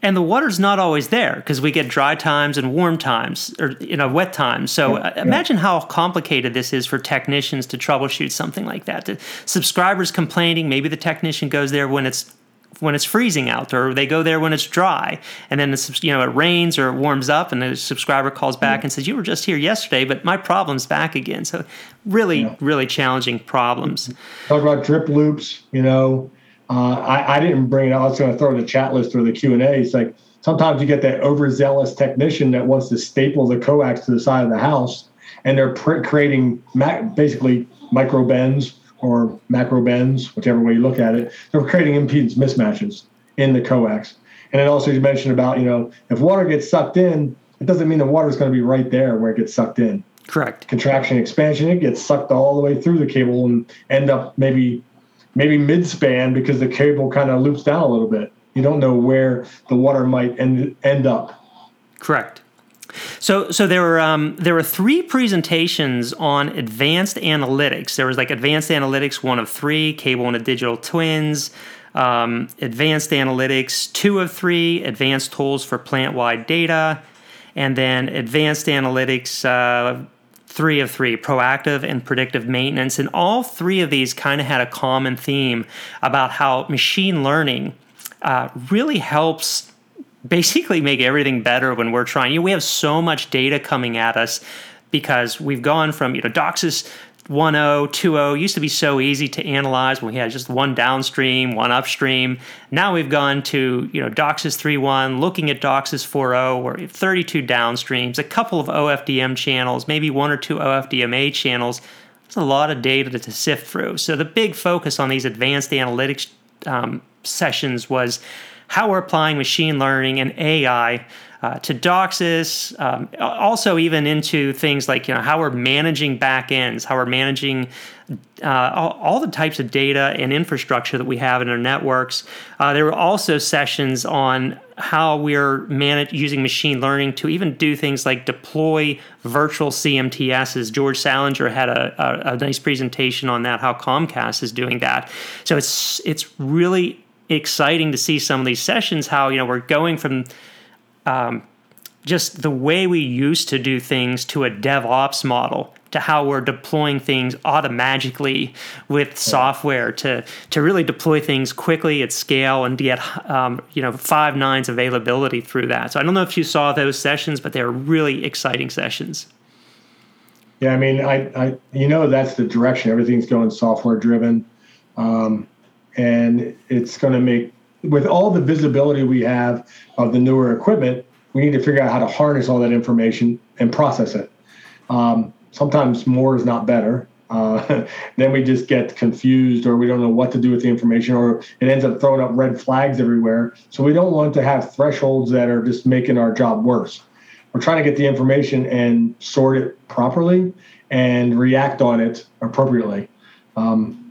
And 0.05 0.17
the 0.17 0.23
water's 0.23 0.59
not 0.59 0.81
always 0.81 1.09
there 1.09 1.37
because 1.37 1.61
we 1.61 1.71
get 1.71 1.87
dry 1.87 2.17
times 2.17 2.59
and 2.59 2.75
warm 2.75 2.99
times, 2.99 3.55
or 3.61 3.71
you 3.79 3.97
know, 3.97 4.09
wet 4.09 4.33
times. 4.33 4.73
So 4.73 4.97
uh, 4.97 5.13
yeah, 5.15 5.23
imagine 5.23 5.59
how 5.59 5.81
complicated 5.83 6.55
this 6.55 6.73
is 6.73 6.87
for 6.87 6.99
technicians 6.99 7.67
to 7.67 7.79
troubleshoot 7.79 8.33
something 8.33 8.67
like 8.67 8.85
that. 8.87 9.05
The 9.05 9.19
subscribers 9.47 10.11
complaining, 10.11 10.69
maybe 10.69 10.89
the 10.89 10.97
technician 10.97 11.49
goes 11.49 11.71
there 11.71 11.87
when 11.87 12.05
it's 12.05 12.35
when 12.83 12.97
it's 12.97 13.05
freezing 13.05 13.49
out, 13.49 13.73
or 13.73 13.95
they 13.95 14.07
go 14.07 14.25
there 14.25 14.41
when 14.41 14.53
it's 14.53 14.67
dry, 14.67 15.17
and 15.49 15.61
then 15.61 15.71
the, 15.71 16.01
you 16.03 16.13
know 16.13 16.21
it 16.21 16.35
rains 16.35 16.77
or 16.77 16.89
it 16.89 16.95
warms 16.95 17.29
up, 17.29 17.53
and 17.53 17.63
the 17.63 17.77
subscriber 17.77 18.29
calls 18.29 18.57
back 18.57 18.81
mm 18.81 18.83
and 18.83 18.93
says, 18.93 19.07
"You 19.07 19.15
were 19.15 19.23
just 19.23 19.45
here 19.45 19.57
yesterday, 19.57 20.05
but 20.05 20.25
my 20.25 20.37
problem's 20.37 20.85
back 20.85 21.15
again." 21.15 21.45
So, 21.45 21.65
really, 22.05 22.41
yeah. 22.41 22.57
really 22.59 22.87
challenging 22.87 23.39
problems. 23.39 24.13
Talk 24.49 24.63
about 24.63 24.85
drip 24.85 25.09
loops. 25.09 25.63
You 25.71 25.83
know, 25.83 26.31
uh, 26.69 26.95
I, 26.95 27.37
I 27.37 27.41
didn't 27.41 27.67
bring 27.67 27.91
it. 27.91 27.93
I 27.93 28.03
was 28.03 28.19
going 28.19 28.33
to 28.33 28.39
throw 28.39 28.51
in 28.51 28.61
the 28.61 28.67
chat 28.67 28.93
list 28.93 29.15
or 29.15 29.23
the 29.23 29.31
Q 29.31 29.53
and 29.53 29.63
A. 29.63 29.75
It's 29.75 29.95
like 29.95 30.17
sometimes 30.41 30.81
you 30.81 30.89
get 30.89 31.03
that 31.03 31.21
overzealous 31.21 31.95
technician 31.95 32.51
that 32.51 32.67
wants 32.67 32.89
to 32.89 32.99
staple 32.99 33.47
the 33.47 33.59
coax 33.59 34.01
to 34.07 34.11
the 34.11 34.19
side 34.19 34.43
of 34.43 34.51
the 34.51 34.59
house, 34.59 35.09
and 35.45 35.57
they're 35.57 35.73
creating 35.73 36.61
basically 37.15 37.69
micro 37.93 38.25
bends 38.25 38.81
or 39.03 39.39
macro 39.49 39.83
bends, 39.83 40.35
whichever 40.35 40.61
way 40.61 40.75
you 40.75 40.81
look 40.81 40.99
at 40.99 41.15
it, 41.15 41.33
they're 41.51 41.65
creating 41.65 41.95
impedance 41.95 42.35
mismatches 42.35 43.03
in 43.37 43.53
the 43.53 43.61
coax. 43.61 44.15
And 44.53 44.61
then 44.61 44.69
also 44.69 44.91
you 44.91 45.01
mentioned 45.01 45.33
about, 45.33 45.59
you 45.59 45.65
know, 45.65 45.93
if 46.09 46.21
water 46.21 46.45
gets 46.45 46.69
sucked 46.69 46.97
in, 46.97 47.37
it 47.61 47.67
doesn't 47.67 47.89
mean 47.89 47.99
the 47.99 48.07
water 48.07 48.29
is 48.29 48.37
going 48.37 48.51
to 48.51 48.55
be 48.55 48.63
right 48.63 48.91
there 48.91 49.17
where 49.17 49.33
it 49.33 49.37
gets 49.37 49.53
sucked 49.53 49.79
in. 49.79 50.03
Correct. 50.27 50.69
Contraction, 50.69 51.19
expansion, 51.19 51.69
it 51.69 51.81
gets 51.81 52.01
sucked 52.01 52.31
all 52.31 52.55
the 52.55 52.61
way 52.61 52.81
through 52.81 52.99
the 52.99 53.07
cable 53.07 53.45
and 53.47 53.71
end 53.91 54.09
up 54.09 54.37
maybe 54.39 54.83
maybe 55.35 55.59
mid 55.59 55.87
span 55.87 56.33
because 56.33 56.61
the 56.61 56.69
cable 56.69 57.11
kind 57.11 57.31
of 57.31 57.41
loops 57.41 57.63
down 57.63 57.83
a 57.83 57.87
little 57.87 58.09
bit. 58.09 58.33
You 58.55 58.63
don't 58.63 58.79
know 58.79 58.95
where 58.95 59.47
the 59.69 59.77
water 59.77 60.07
might 60.07 60.39
end 60.39 60.77
end 60.85 61.07
up. 61.07 61.45
Correct. 61.99 62.42
So, 63.19 63.51
so 63.51 63.67
there 63.67 63.83
were 63.83 64.01
um, 64.01 64.37
there 64.37 64.55
were 64.55 64.63
three 64.63 65.03
presentations 65.03 66.13
on 66.15 66.51
advanced 66.51 67.17
analytics. 67.17 67.97
There 67.97 68.07
was 68.07 68.17
like 68.17 68.31
advanced 68.31 68.71
analytics 68.71 69.23
one 69.23 69.39
of 69.39 69.49
three, 69.49 69.95
cable 69.95 70.29
and 70.29 70.45
digital 70.45 70.77
twins, 70.77 71.51
um, 71.95 72.49
advanced 72.61 73.11
analytics 73.11 73.93
two 73.93 74.21
of 74.21 74.33
three, 74.33 74.83
advanced 74.85 75.33
tools 75.33 75.65
for 75.65 75.79
plant 75.79 76.15
wide 76.15 76.47
data, 76.47 77.03
and 77.57 77.77
then 77.77 78.09
advanced 78.09 78.67
analytics. 78.67 79.45
Uh, 79.45 80.05
three 80.47 80.81
of 80.81 80.91
three 80.91 81.17
proactive 81.17 81.83
and 81.83 82.05
predictive 82.05 82.47
maintenance. 82.47 82.99
And 82.99 83.09
all 83.15 83.43
three 83.43 83.81
of 83.81 83.89
these 83.89 84.13
kind 84.13 84.39
of 84.39 84.47
had 84.47 84.61
a 84.61 84.67
common 84.67 85.17
theme 85.17 85.65
about 86.03 86.31
how 86.31 86.67
machine 86.69 87.25
learning 87.25 87.75
uh, 88.21 88.51
really 88.71 88.99
helps 88.99 89.72
basically 90.27 90.81
make 90.81 91.01
everything 91.01 91.43
better 91.43 91.75
when 91.75 91.93
we're 91.93 92.05
trying. 92.05 92.33
You 92.33 92.39
know, 92.39 92.45
we 92.45 92.53
have 92.53 92.63
so 92.63 93.03
much 93.03 93.31
data 93.31 93.59
coming 93.59 93.97
at 93.97 94.17
us 94.17 94.45
because 94.91 95.41
we've 95.41 95.63
gone 95.63 95.93
from, 95.93 96.15
you 96.15 96.23
know, 96.23 96.31
DOCSIS 96.31 96.91
1.0, 97.29 97.89
2.0 97.89 98.41
used 98.41 98.55
to 98.55 98.61
be 98.61 98.69
so 98.69 98.99
easy 98.99 99.29
to 99.29 99.47
analyze 99.47 100.03
when 100.03 100.13
we 100.13 100.19
had 100.19 100.31
just 100.31 100.49
one 100.49 100.75
downstream, 100.75 101.55
one 101.55 101.71
upstream. 101.71 102.39
Now 102.73 102.93
we've 102.93 103.09
gone 103.09 103.45
to, 103.45 103.89
you 103.93 104.01
know, 104.01 104.09
DOCSIS 104.11 104.61
3.1, 104.61 105.21
looking 105.21 105.49
at 105.49 105.61
DOCSIS 105.61 106.05
4.0, 106.05 106.63
where 106.63 106.89
32 106.89 107.43
downstreams, 107.43 108.19
a 108.19 108.25
couple 108.25 108.59
of 108.59 108.67
OFDM 108.67 109.37
channels, 109.37 109.87
maybe 109.87 110.11
one 110.11 110.33
or 110.33 110.37
two 110.37 110.57
OFDMA 110.57 111.33
channels. 111.33 111.81
It's 112.27 112.37
a 112.37 112.43
lot 112.43 112.71
of 112.71 112.83
data 112.83 113.17
to 113.17 113.31
sift 113.31 113.69
through. 113.69 113.99
So 113.99 114.17
the 114.17 114.25
big 114.25 114.57
focus 114.57 114.99
on 114.99 115.09
these 115.09 115.25
advanced 115.25 115.71
analytics 115.71 116.29
um, 116.67 117.03
sessions 117.23 117.89
was 117.89 118.21
how 118.73 118.89
we're 118.89 118.97
applying 118.97 119.37
machine 119.37 119.79
learning 119.79 120.19
and 120.19 120.33
AI 120.39 121.05
uh, 121.43 121.59
to 121.59 121.75
DOCSIS, 121.75 122.81
um, 122.81 123.07
also 123.21 123.77
even 123.77 124.07
into 124.07 124.55
things 124.55 124.89
like 124.89 125.09
you 125.09 125.15
know 125.15 125.21
how 125.21 125.39
we're 125.39 125.51
managing 125.51 126.19
backends, 126.19 126.83
how 126.83 126.97
we're 126.97 127.05
managing 127.05 127.69
uh, 128.43 128.73
all, 128.75 128.93
all, 128.93 129.21
the 129.21 129.27
types 129.27 129.61
of 129.61 129.71
data 129.71 130.15
and 130.17 130.33
infrastructure 130.33 130.97
that 130.97 131.05
we 131.05 131.19
have 131.19 131.43
in 131.43 131.51
our 131.51 131.59
networks. 131.59 132.25
Uh, 132.59 132.73
there 132.73 132.87
were 132.87 132.95
also 132.95 133.37
sessions 133.37 134.07
on 134.07 134.59
how 134.79 135.19
we're 135.19 135.59
manage, 135.67 136.11
using 136.11 136.41
machine 136.41 136.81
learning 136.81 137.15
to 137.15 137.29
even 137.29 137.55
do 137.57 137.77
things 137.77 138.07
like 138.07 138.25
deploy 138.25 138.99
virtual 139.23 139.69
CMTSs. 139.69 140.75
Jorge 140.75 140.95
Salinger 140.95 141.49
had 141.51 141.69
a, 141.69 141.95
a, 141.99 142.33
a 142.33 142.37
nice 142.39 142.59
presentation 142.59 143.29
on 143.29 143.43
that, 143.43 143.61
how 143.61 143.75
Comcast 143.75 144.43
is 144.43 144.51
doing 144.51 144.79
that. 144.79 145.11
So 145.45 145.59
it's 145.59 146.01
it's 146.07 146.39
really 146.41 147.02
exciting 147.35 147.93
to 147.93 147.99
see 147.99 148.19
some 148.19 148.41
of 148.41 148.47
these 148.47 148.61
sessions 148.61 149.07
how 149.07 149.29
you 149.29 149.37
know 149.37 149.47
we're 149.47 149.61
going 149.61 149.97
from 149.97 150.25
um, 151.07 151.43
just 152.05 152.43
the 152.43 152.51
way 152.51 152.87
we 152.87 152.99
used 152.99 153.49
to 153.49 153.59
do 153.59 153.79
things 153.79 154.25
to 154.25 154.45
a 154.45 154.51
DevOps 154.51 155.25
model 155.25 155.75
to 155.93 156.01
how 156.01 156.25
we're 156.25 156.41
deploying 156.41 156.99
things 156.99 157.37
automatically 157.45 158.53
with 158.89 159.17
software 159.17 159.93
to 159.93 160.25
to 160.51 160.63
really 160.63 160.83
deploy 160.83 161.21
things 161.21 161.53
quickly 161.53 162.03
at 162.03 162.13
scale 162.13 162.65
and 162.65 162.77
get 162.79 162.99
um, 163.31 163.63
you 163.75 163.83
know 163.83 163.93
five 163.93 164.37
nines 164.37 164.69
availability 164.69 165.41
through 165.41 165.67
that. 165.67 165.93
So 165.93 166.01
I 166.01 166.03
don't 166.03 166.15
know 166.15 166.23
if 166.23 166.37
you 166.37 166.45
saw 166.45 166.73
those 166.73 166.99
sessions, 166.99 167.41
but 167.41 167.53
they're 167.53 167.71
really 167.71 168.25
exciting 168.25 168.71
sessions. 168.71 169.27
Yeah, 170.61 170.75
I 170.75 170.77
mean, 170.77 171.01
I, 171.01 171.15
I 171.37 171.57
you 171.73 171.89
know 171.89 172.09
that's 172.09 172.35
the 172.35 172.45
direction. 172.45 172.91
Everything's 172.91 173.27
going 173.27 173.51
software 173.51 173.97
driven, 173.97 174.45
um, 174.97 175.47
and 175.97 176.57
it's 176.69 176.97
going 176.99 177.13
to 177.13 177.21
make 177.21 177.53
with 177.83 178.07
all 178.07 178.31
the 178.31 178.41
visibility 178.41 179.03
we 179.03 179.23
have 179.23 179.69
of 179.99 180.13
the 180.13 180.19
newer 180.19 180.57
equipment, 180.57 181.05
we 181.33 181.43
need 181.43 181.53
to 181.53 181.59
figure 181.59 181.83
out 181.83 181.91
how 181.91 181.99
to 181.99 182.07
harness 182.07 182.49
all 182.49 182.59
that 182.61 182.73
information 182.73 183.39
and 183.59 183.73
process 183.73 184.15
it. 184.15 184.31
Um, 184.89 185.33
sometimes 185.51 186.07
more 186.07 186.37
is 186.37 186.45
not 186.45 186.67
better. 186.67 187.09
Uh, 187.31 187.87
then 188.17 188.33
we 188.33 188.43
just 188.43 188.69
get 188.69 188.95
confused 188.97 189.67
or 189.67 189.77
we 189.77 189.87
don't 189.87 190.01
know 190.01 190.09
what 190.09 190.31
to 190.33 190.39
do 190.39 190.51
with 190.51 190.63
the 190.63 190.69
information 190.69 191.15
or 191.15 191.41
it 191.61 191.69
ends 191.69 191.85
up 191.85 192.01
throwing 192.01 192.21
up 192.21 192.31
red 192.35 192.61
flags 192.61 193.01
everywhere. 193.01 193.55
So 193.71 193.83
we 193.83 193.93
don't 193.93 194.13
want 194.13 194.35
to 194.35 194.43
have 194.43 194.75
thresholds 194.75 195.31
that 195.31 195.49
are 195.49 195.63
just 195.63 195.87
making 195.87 196.19
our 196.19 196.33
job 196.33 196.65
worse. 196.65 197.03
We're 197.53 197.61
trying 197.61 197.83
to 197.83 197.89
get 197.89 197.97
the 197.97 198.07
information 198.07 198.67
and 198.67 199.15
sort 199.19 199.59
it 199.59 199.89
properly 199.89 200.53
and 200.91 201.39
react 201.39 201.83
on 201.83 202.01
it 202.01 202.27
appropriately. 202.41 203.09
Um, 203.57 204.02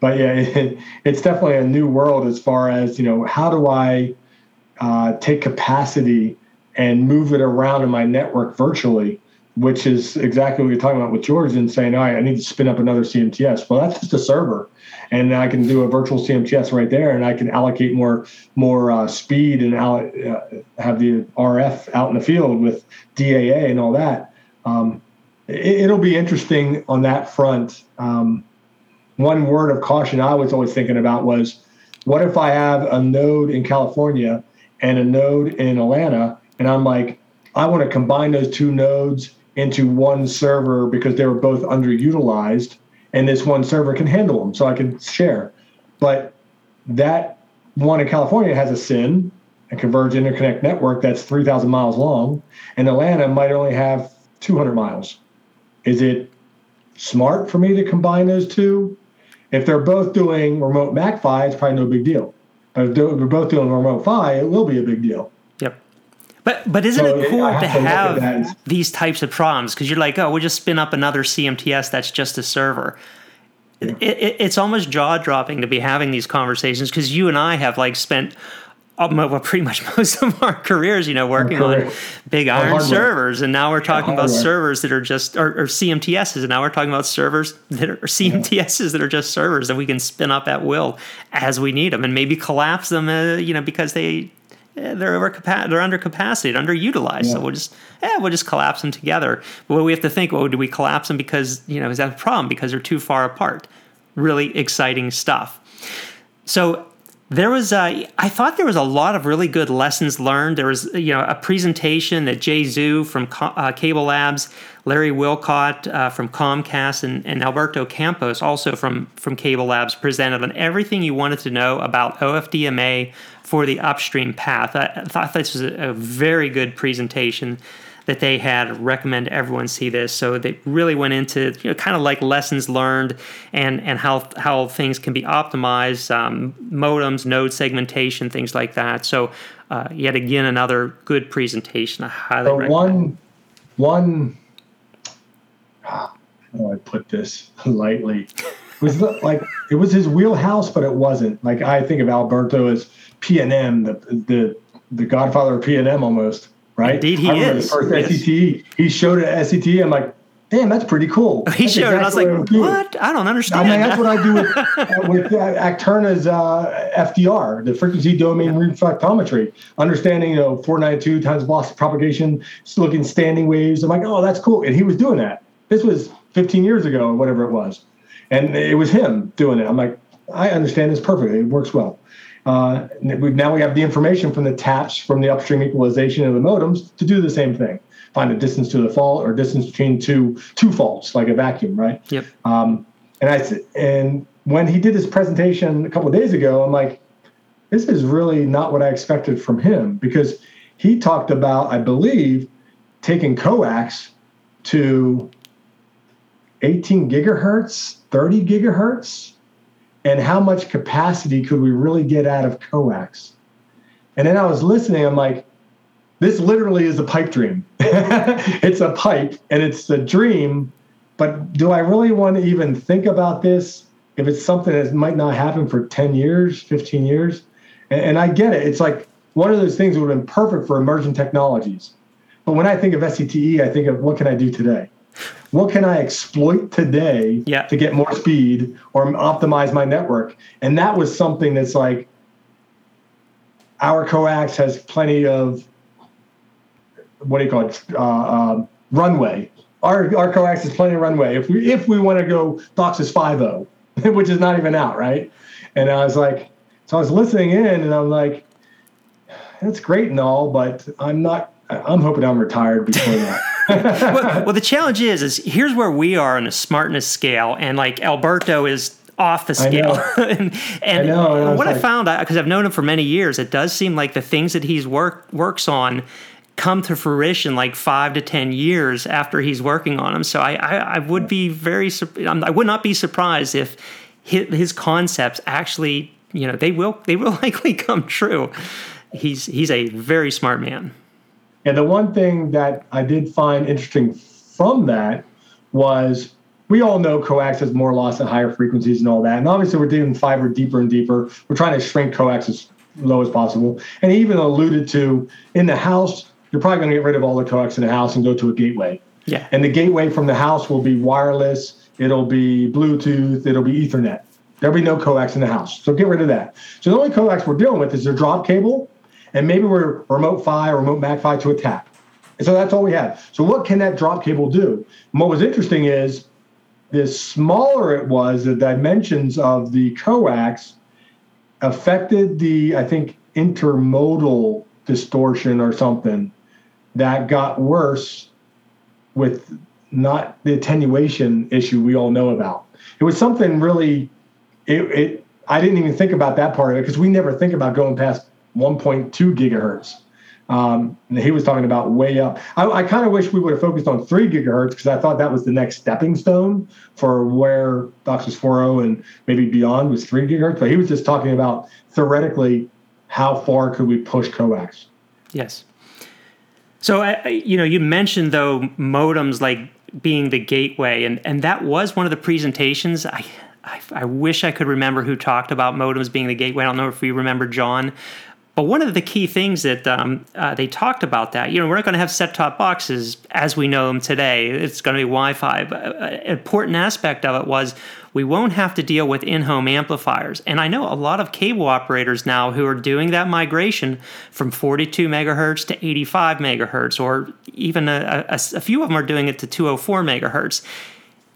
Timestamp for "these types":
68.64-69.22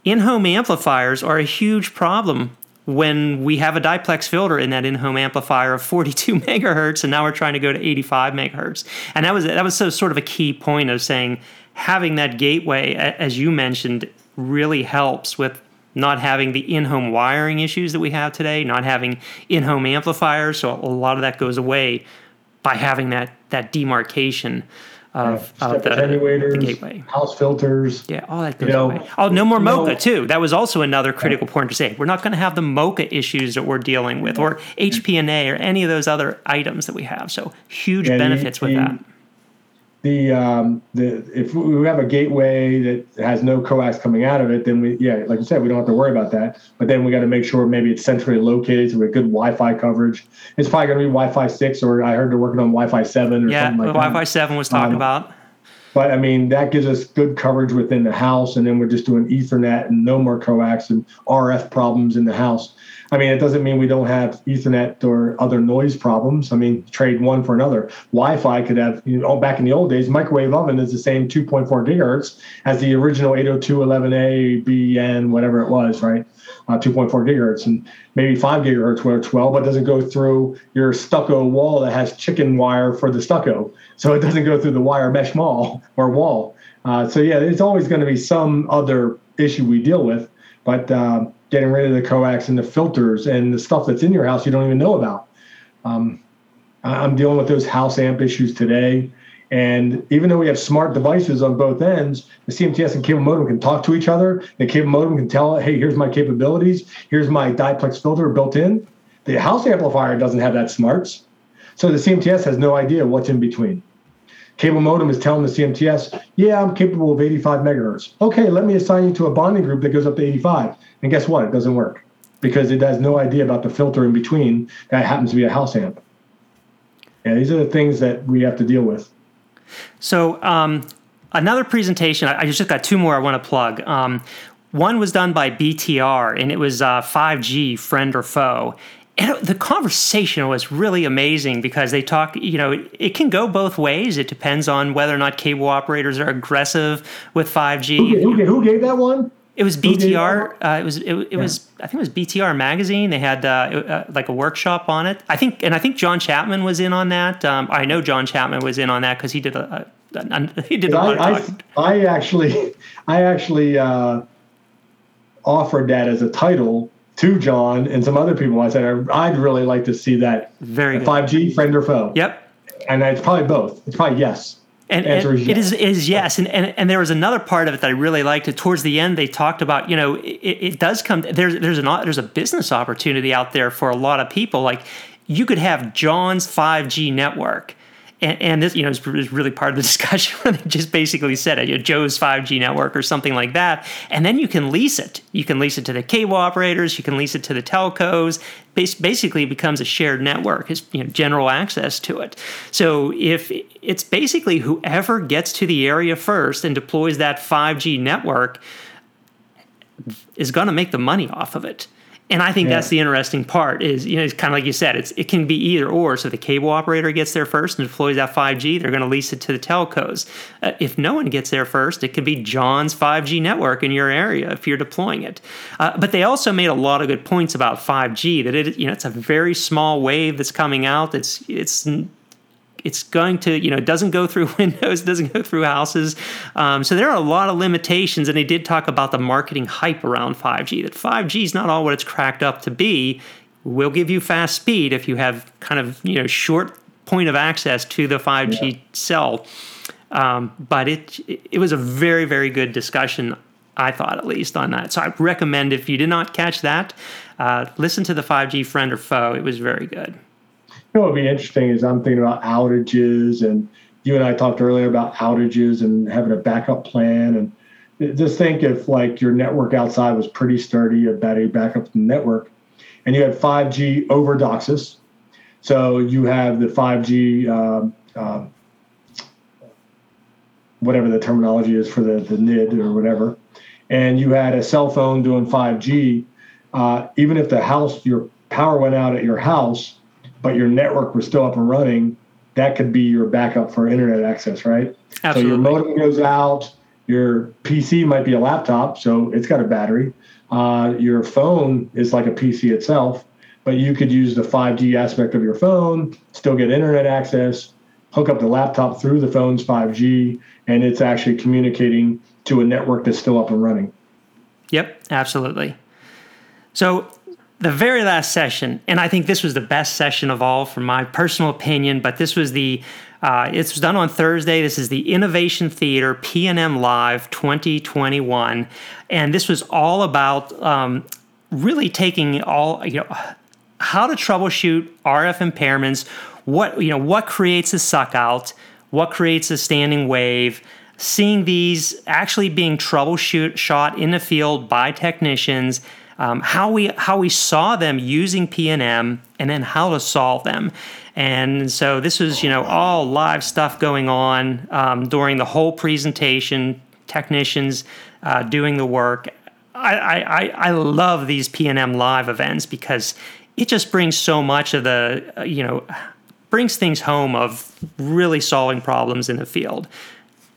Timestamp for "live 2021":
326.80-328.66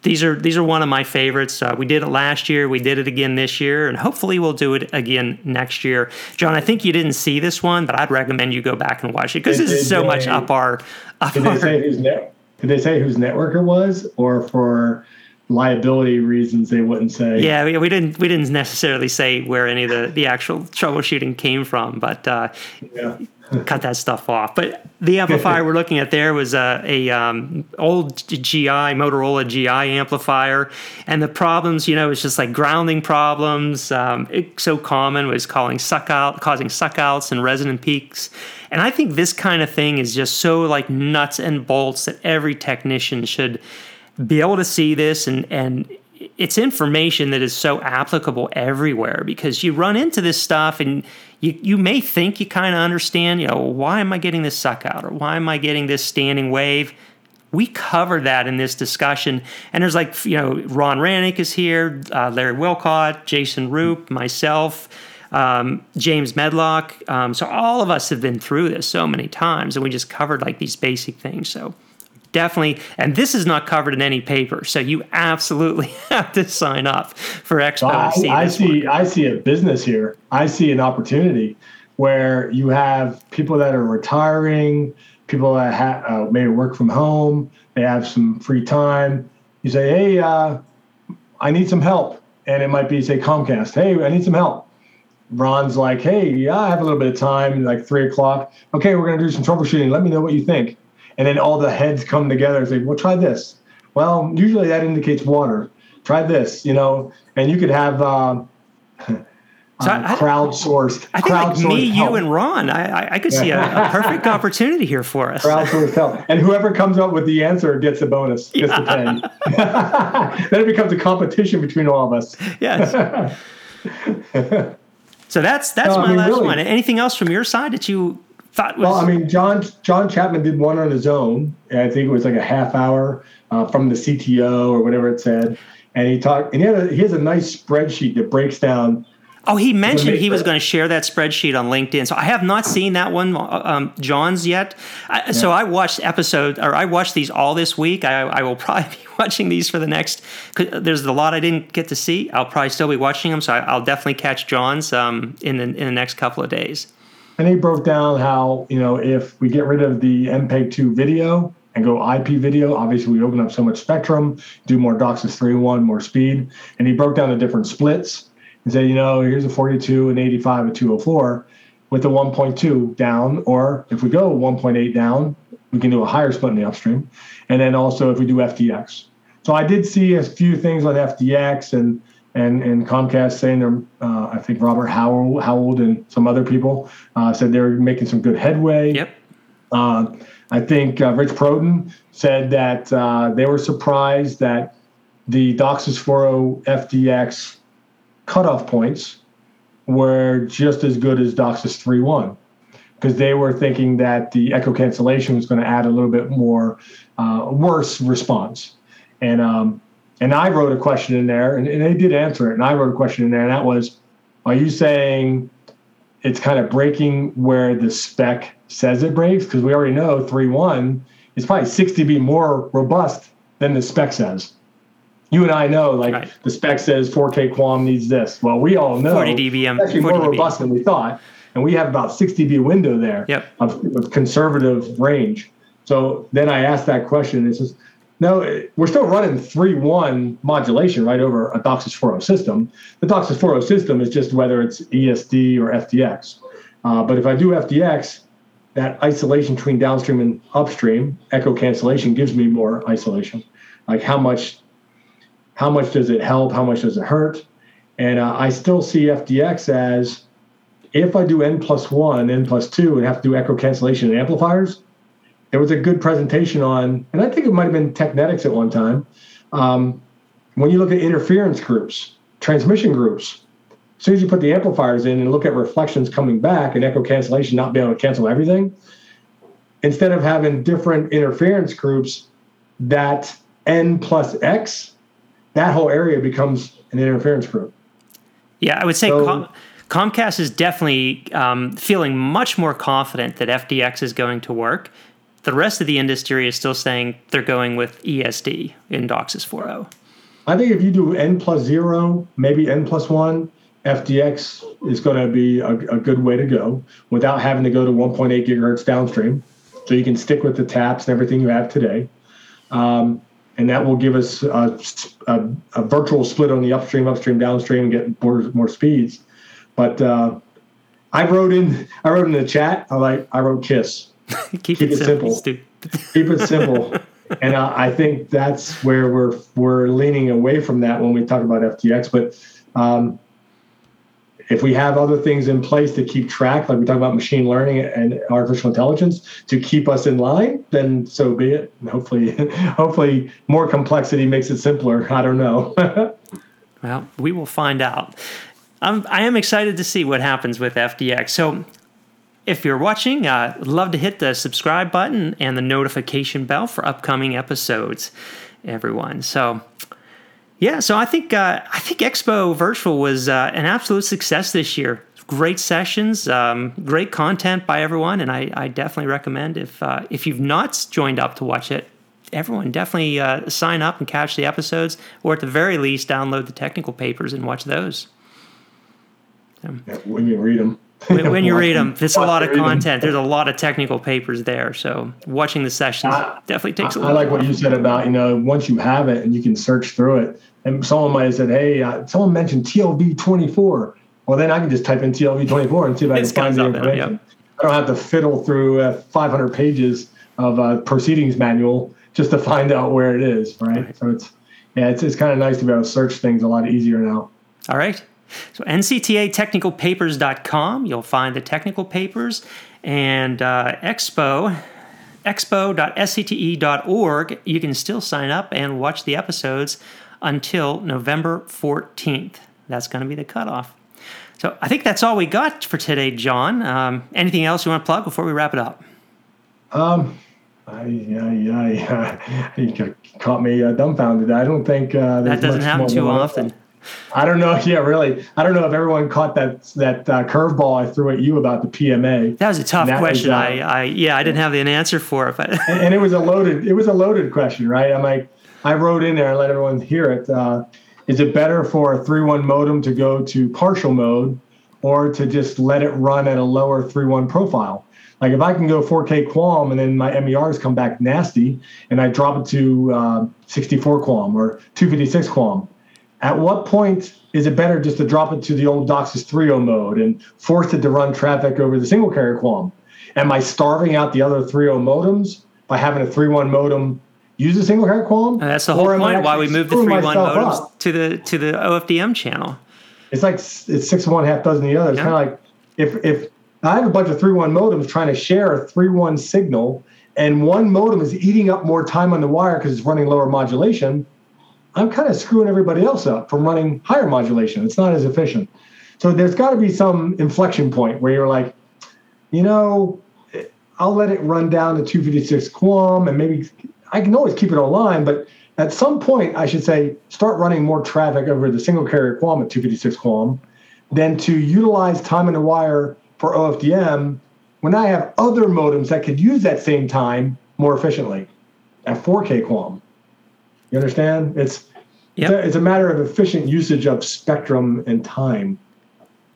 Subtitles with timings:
[0.06, 1.62] these are these are one of my favorites.
[1.62, 2.70] Uh, we did it last year.
[2.70, 6.12] We did it again this year, and hopefully we'll do it again next year.
[6.38, 9.14] John, I think you didn't see this one, but I'd recommend you go back and
[9.14, 10.80] watch it because this is so they, much up our.
[11.20, 15.06] Up did they say whose net, Did they say whose network it was, or for
[15.50, 17.42] liability reasons they wouldn't say?
[17.42, 21.36] Yeah, we, we didn't we didn't necessarily say where any of the the actual troubleshooting
[21.36, 22.50] came from, but uh,
[22.94, 23.18] yeah
[23.66, 24.56] cut that stuff off.
[24.56, 29.68] But the amplifier we're looking at there was a, a um, old GI Motorola GI
[29.68, 30.70] amplifier,
[31.06, 33.92] and the problems, you know, it's just like grounding problems.
[33.92, 38.30] Um, it's so common was calling suck out, causing suckouts and resonant peaks.
[38.72, 42.18] And I think this kind of thing is just so like nuts and bolts that
[42.24, 43.62] every technician should
[44.26, 45.88] be able to see this and and
[46.38, 51.04] it's information that is so applicable everywhere because you run into this stuff and
[51.42, 54.58] you, you may think you kind of understand, you know, why am I getting this
[54.58, 56.94] suck out or why am I getting this standing wave?
[57.52, 59.42] We cover that in this discussion.
[59.72, 64.90] And there's like, you know, Ron Hranac is here, uh, Larry Wolcott, Jason Rupe, myself.
[65.32, 66.94] um, James Medlock.
[67.10, 70.10] Um, so all of us have been through this so many times, and we just
[70.10, 71.50] covered like these basic things.
[71.50, 71.74] So
[72.36, 76.86] definitely, and this is not covered in any paper, so you absolutely have to sign
[76.86, 77.90] up for Expo.
[77.90, 80.18] I, see, I see, I see a business here.
[80.34, 81.56] I see an opportunity
[81.96, 84.94] where you have people that are retiring,
[85.28, 89.30] people that ha- uh, maybe work from home, they have some free time.
[89.62, 90.58] You say, hey, uh,
[91.40, 92.22] I need some help.
[92.48, 94.68] And it might be, say, Comcast, hey, I need some help.
[95.32, 98.52] Ron's like, hey, yeah, I have a little bit of time, like three o'clock.
[98.74, 99.90] Okay, we're going to do some troubleshooting.
[99.90, 100.78] Let me know what you think.
[101.18, 103.56] And then all the heads come together and say, well, try this.
[103.94, 105.72] Well, usually that indicates water.
[106.04, 108.02] Try this, you know, and you could have.
[108.02, 108.44] Uh,
[109.08, 109.16] so
[109.80, 111.08] uh, I, crowdsourced.
[111.14, 112.12] I think like me, help.
[112.12, 112.70] you, and Ron.
[112.70, 115.44] I, I, I could see a, a, perfect opportunity here for us.
[115.44, 118.82] Crowdsourced help, and whoever comes up with the answer gets a bonus, gets yeah.
[118.82, 119.22] a ten.
[120.52, 122.36] then it becomes a competition between all of us.
[122.60, 122.92] Yes.
[125.30, 126.60] so that's that's my I mean, last really, one.
[126.60, 128.24] Anything else from your side that you
[128.56, 128.86] thought was?
[128.86, 131.56] Well, I mean, John John Chapman did one on his own.
[131.72, 135.20] I think it was like a half hour uh, from the CTO or whatever it
[135.20, 135.58] said,
[135.94, 136.54] and he talked.
[136.54, 139.06] And he, had a, he has a nice spreadsheet that breaks down
[139.48, 142.08] Oh, he mentioned he was going to share that spreadsheet on LinkedIn.
[142.08, 144.76] So I have not seen that one, um, John's yet.
[145.08, 145.32] I, yeah.
[145.34, 148.04] So I watched episode, or I watched these all this week.
[148.04, 150.24] I, I, will probably be watching these for the next.
[150.58, 152.30] There's a lot I didn't get to see.
[152.32, 153.42] I'll probably still be watching them.
[153.42, 156.88] So I, will definitely catch John's um, in the in the next couple of days.
[157.38, 160.94] And he broke down how you know if we get rid of the MPEG two
[160.94, 165.38] video and go IP video, obviously we open up so much spectrum, do more DOCSIS
[165.38, 168.30] 3.1, more speed, and he broke down the different splits
[168.64, 171.46] and say, you know, here's a 42, an 85, a 204
[171.90, 175.36] with the 1.2 down, or if we go 1.8 down,
[175.72, 177.10] we can do a higher split in the upstream.
[177.50, 179.06] And then also if we do FDX.
[179.44, 182.02] So I did see a few things on FDX and
[182.36, 186.90] and and Comcast saying they're, uh, I think Robert Howald, Howald and some other people
[187.16, 188.94] uh, said they're making some good headway.
[188.94, 189.10] Yep.
[189.72, 190.16] Uh,
[190.52, 194.76] I think uh, Rich Prodan said that uh, they were surprised that
[195.28, 197.58] the DOCSIS 4.0 FDX
[198.28, 199.18] cutoff points
[199.88, 202.38] were just as good as DOCSIS 3.1
[202.96, 206.30] because they were thinking that the echo cancellation was going to add a little bit
[206.30, 206.78] more
[207.18, 208.76] uh, worse response.
[209.22, 209.82] And um,
[210.22, 212.56] and I wrote a question in there, and, and they did answer it.
[212.56, 213.98] And I wrote a question in there, and that was,
[214.46, 215.50] are you saying
[216.22, 219.46] it's kind of breaking where the spec says it breaks?
[219.46, 224.14] Because we already know three one is probably 6 dB more robust than the spec
[224.14, 224.54] says
[225.32, 226.34] you and I know, like right.
[226.44, 228.42] the spec says 4K QAM needs this.
[228.42, 230.32] Well, we all know 40 dBm, um, it's actually more dB.
[230.32, 231.22] robust than we thought,
[231.54, 233.46] and we have about 60 dB window there yep.
[233.60, 235.52] of, of, conservative range.
[235.86, 237.48] So then I asked that question.
[237.48, 237.76] It says,
[238.20, 242.72] no, we're still running 3 1 modulation right over a DOCSIS 4.0 system.
[243.02, 246.40] The DOCSIS 4.0 system is just whether it's ESD or FDX.
[246.86, 248.22] Uh, but if I do FDX,
[248.76, 253.44] that isolation between downstream and upstream, echo cancellation gives me more isolation.
[253.88, 254.60] Like how much
[255.56, 256.52] how much does it help?
[256.52, 257.46] How much does it hurt?
[257.98, 260.26] And uh, I still see FDX as
[260.92, 264.12] if I do N plus one, N plus two, and have to do echo cancellation
[264.12, 264.84] and amplifiers.
[265.52, 268.52] There was a good presentation on, and I think it might have been Technetix at
[268.52, 269.06] one time.
[269.54, 270.02] Um,
[270.56, 273.42] when you look at interference groups, transmission groups,
[274.00, 276.84] as soon as you put the amplifiers in and look at reflections coming back and
[276.84, 278.76] echo cancellation not being able to cancel everything,
[279.84, 282.28] instead of having different interference groups,
[282.80, 284.92] that N plus X
[285.56, 287.74] that whole area becomes an interference group.
[288.60, 289.50] Yeah, I would say so, Com-
[289.90, 294.92] Comcast is definitely um, feeling much more confident that FDX is going to work.
[295.46, 299.92] The rest of the industry is still saying they're going with ESD in DOCSIS 4.0.
[300.48, 303.52] I think if you do N plus zero, maybe N plus one,
[303.86, 307.86] FDX is going to be a, a, good way to go without having to go
[307.86, 309.44] to 1.8 gigahertz downstream.
[309.86, 312.10] So you can stick with the taps and everything you have today.
[312.72, 313.22] Um,
[313.60, 314.80] and that will give us a,
[315.28, 319.20] a, a, virtual split on the upstream, upstream, downstream, and get more more speeds.
[319.76, 320.40] But uh,
[321.14, 322.88] I wrote in I wrote in the chat.
[322.90, 324.08] I like I wrote kiss.
[324.28, 325.32] Keep, Keep, it, it simple.
[325.36, 325.64] simple.
[326.14, 326.96] Keep it simple.
[327.42, 331.44] and uh, I think that's where we're we're leaning away from that when we talk
[331.44, 332.12] about FDX.
[332.12, 333.20] But um,
[334.50, 337.48] if we have other things in place to keep track, like we talk about machine
[337.50, 341.74] learning and artificial intelligence to keep us in line, then so be it.
[341.82, 345.12] And hopefully, hopefully more complexity makes it simpler.
[345.12, 345.74] I don't know.
[346.84, 348.16] well, we will find out.
[348.82, 351.30] I'm, I am excited to see what happens with FDX.
[351.32, 351.66] So
[352.46, 356.86] if you're watching, uh, love to hit the subscribe button and the notification bell for
[356.86, 358.12] upcoming episodes,
[358.64, 359.22] everyone.
[359.22, 359.62] So
[360.60, 364.78] yeah, so I think uh, I think Expo Virtual was uh, an absolute success this
[364.78, 365.04] year.
[365.28, 370.28] great sessions, um, great content by everyone, and I, I definitely recommend if uh, if
[370.28, 371.88] you've not joined up to watch it,
[372.32, 376.46] everyone definitely uh, sign up and catch the episodes, or at the very least, download
[376.46, 378.08] the technical papers and watch those.
[379.64, 380.80] Yeah, when you read them.
[381.08, 383.02] When, when, you read them, there's a lot of content.
[383.02, 384.74] There's a lot of technical papers there.
[384.74, 387.12] So watching the sessions I, definitely takes I, a lot.
[387.12, 389.56] I like what you said about, you know, once you have it and you can
[389.56, 390.42] search through it.
[390.66, 393.98] And someone might have said, hey, uh, someone mentioned TLV 24.
[394.26, 396.56] Well, then I can just type in TLV 24 and see if I can find
[396.56, 397.12] the information.
[397.12, 397.22] yep.
[397.60, 402.38] I don't have to fiddle through uh, 500 pages of a proceedings manual just to
[402.38, 403.86] find out where it is, right?
[403.86, 403.98] right.
[403.98, 404.32] So it's,
[404.76, 406.98] yeah, it's, it's kind of nice to be able to search things a lot easier
[406.98, 407.30] now.
[407.70, 408.02] All right.
[408.54, 412.46] So nctatechnicalpapers.com, you'll find the technical papers,
[412.84, 414.56] and uh, expo,
[415.26, 419.80] expo.scte.org, you can still sign up and watch the episodes
[420.22, 422.36] until November 14th.
[422.68, 423.74] That's going to be the cutoff.
[424.38, 426.62] So I think that's all we got for today, John.
[426.62, 428.84] Um, anything else you want to plug before we wrap it up?
[429.72, 430.20] Um,
[430.68, 430.84] I, I,
[431.90, 434.32] I, you caught me uh, dumbfounded.
[434.32, 436.54] I don't think uh, that doesn't happen too often.
[437.14, 437.56] I don't know.
[437.66, 438.24] Yeah, really.
[438.38, 441.64] I don't know if everyone caught that that uh, curveball I threw at you about
[441.64, 442.38] the PMA.
[442.38, 443.32] That was a tough question.
[443.32, 445.94] Was, uh, I, I, yeah, I didn't have an answer for it, but and, and,
[445.94, 446.68] it was a loaded.
[446.68, 447.92] It was a loaded question, right?
[447.92, 448.30] I'm like,
[448.64, 450.30] I wrote in there and let everyone hear it.
[450.30, 450.66] Uh,
[451.08, 454.40] is it better for a 3.1 modem to go to partial mode,
[454.82, 457.86] or to just let it run at a lower 3.1 profile?
[458.22, 461.60] Like if I can go 4K QAM and then my MERs come back nasty,
[461.90, 465.68] and I drop it to uh, 64 QAM or 256 QAM
[466.22, 469.64] at what point is it better just to drop it to the old DOCSIS 3.0
[469.64, 472.72] mode and force it to run traffic over the single carrier QAM?
[473.16, 477.02] Am I starving out the other 3.0 modems by having a 3.1 modem
[477.38, 478.34] use a single carrier QAM?
[478.36, 480.80] And uh, that's the whole point why we moved the 3.1 modems up?
[480.80, 482.58] to the to the OFDM channel.
[483.12, 484.92] It's like it's six of one, half dozen of the other.
[484.92, 485.04] It's yeah.
[485.04, 485.42] kind of like
[485.78, 486.32] if if
[486.64, 489.84] I have a bunch of 3.1 modems trying to share a 3.1 signal,
[490.18, 493.28] and one modem is eating up more time on the wire because it's running lower
[493.28, 494.06] modulation
[494.76, 497.66] I'm kind of screwing everybody else up from running higher modulation.
[497.66, 498.50] It's not as efficient.
[498.98, 501.56] So there's got to be some inflection point where you're like,
[502.32, 503.02] you know,
[503.80, 506.50] I'll let it run down to 256 QAM and maybe
[506.92, 510.64] I can always keep it online, but at some point I should say start running
[510.64, 513.40] more traffic over the single carrier QAM at 256 QAM
[513.92, 517.20] than to utilize time in the wire for OFDM
[517.62, 521.28] when I have other modems that could use that same time more efficiently
[521.86, 522.82] at 4K QAM.
[523.76, 524.38] You understand?
[524.38, 524.64] It's
[525.18, 525.32] yep.
[525.32, 528.58] it's, a, it's a matter of efficient usage of spectrum and time.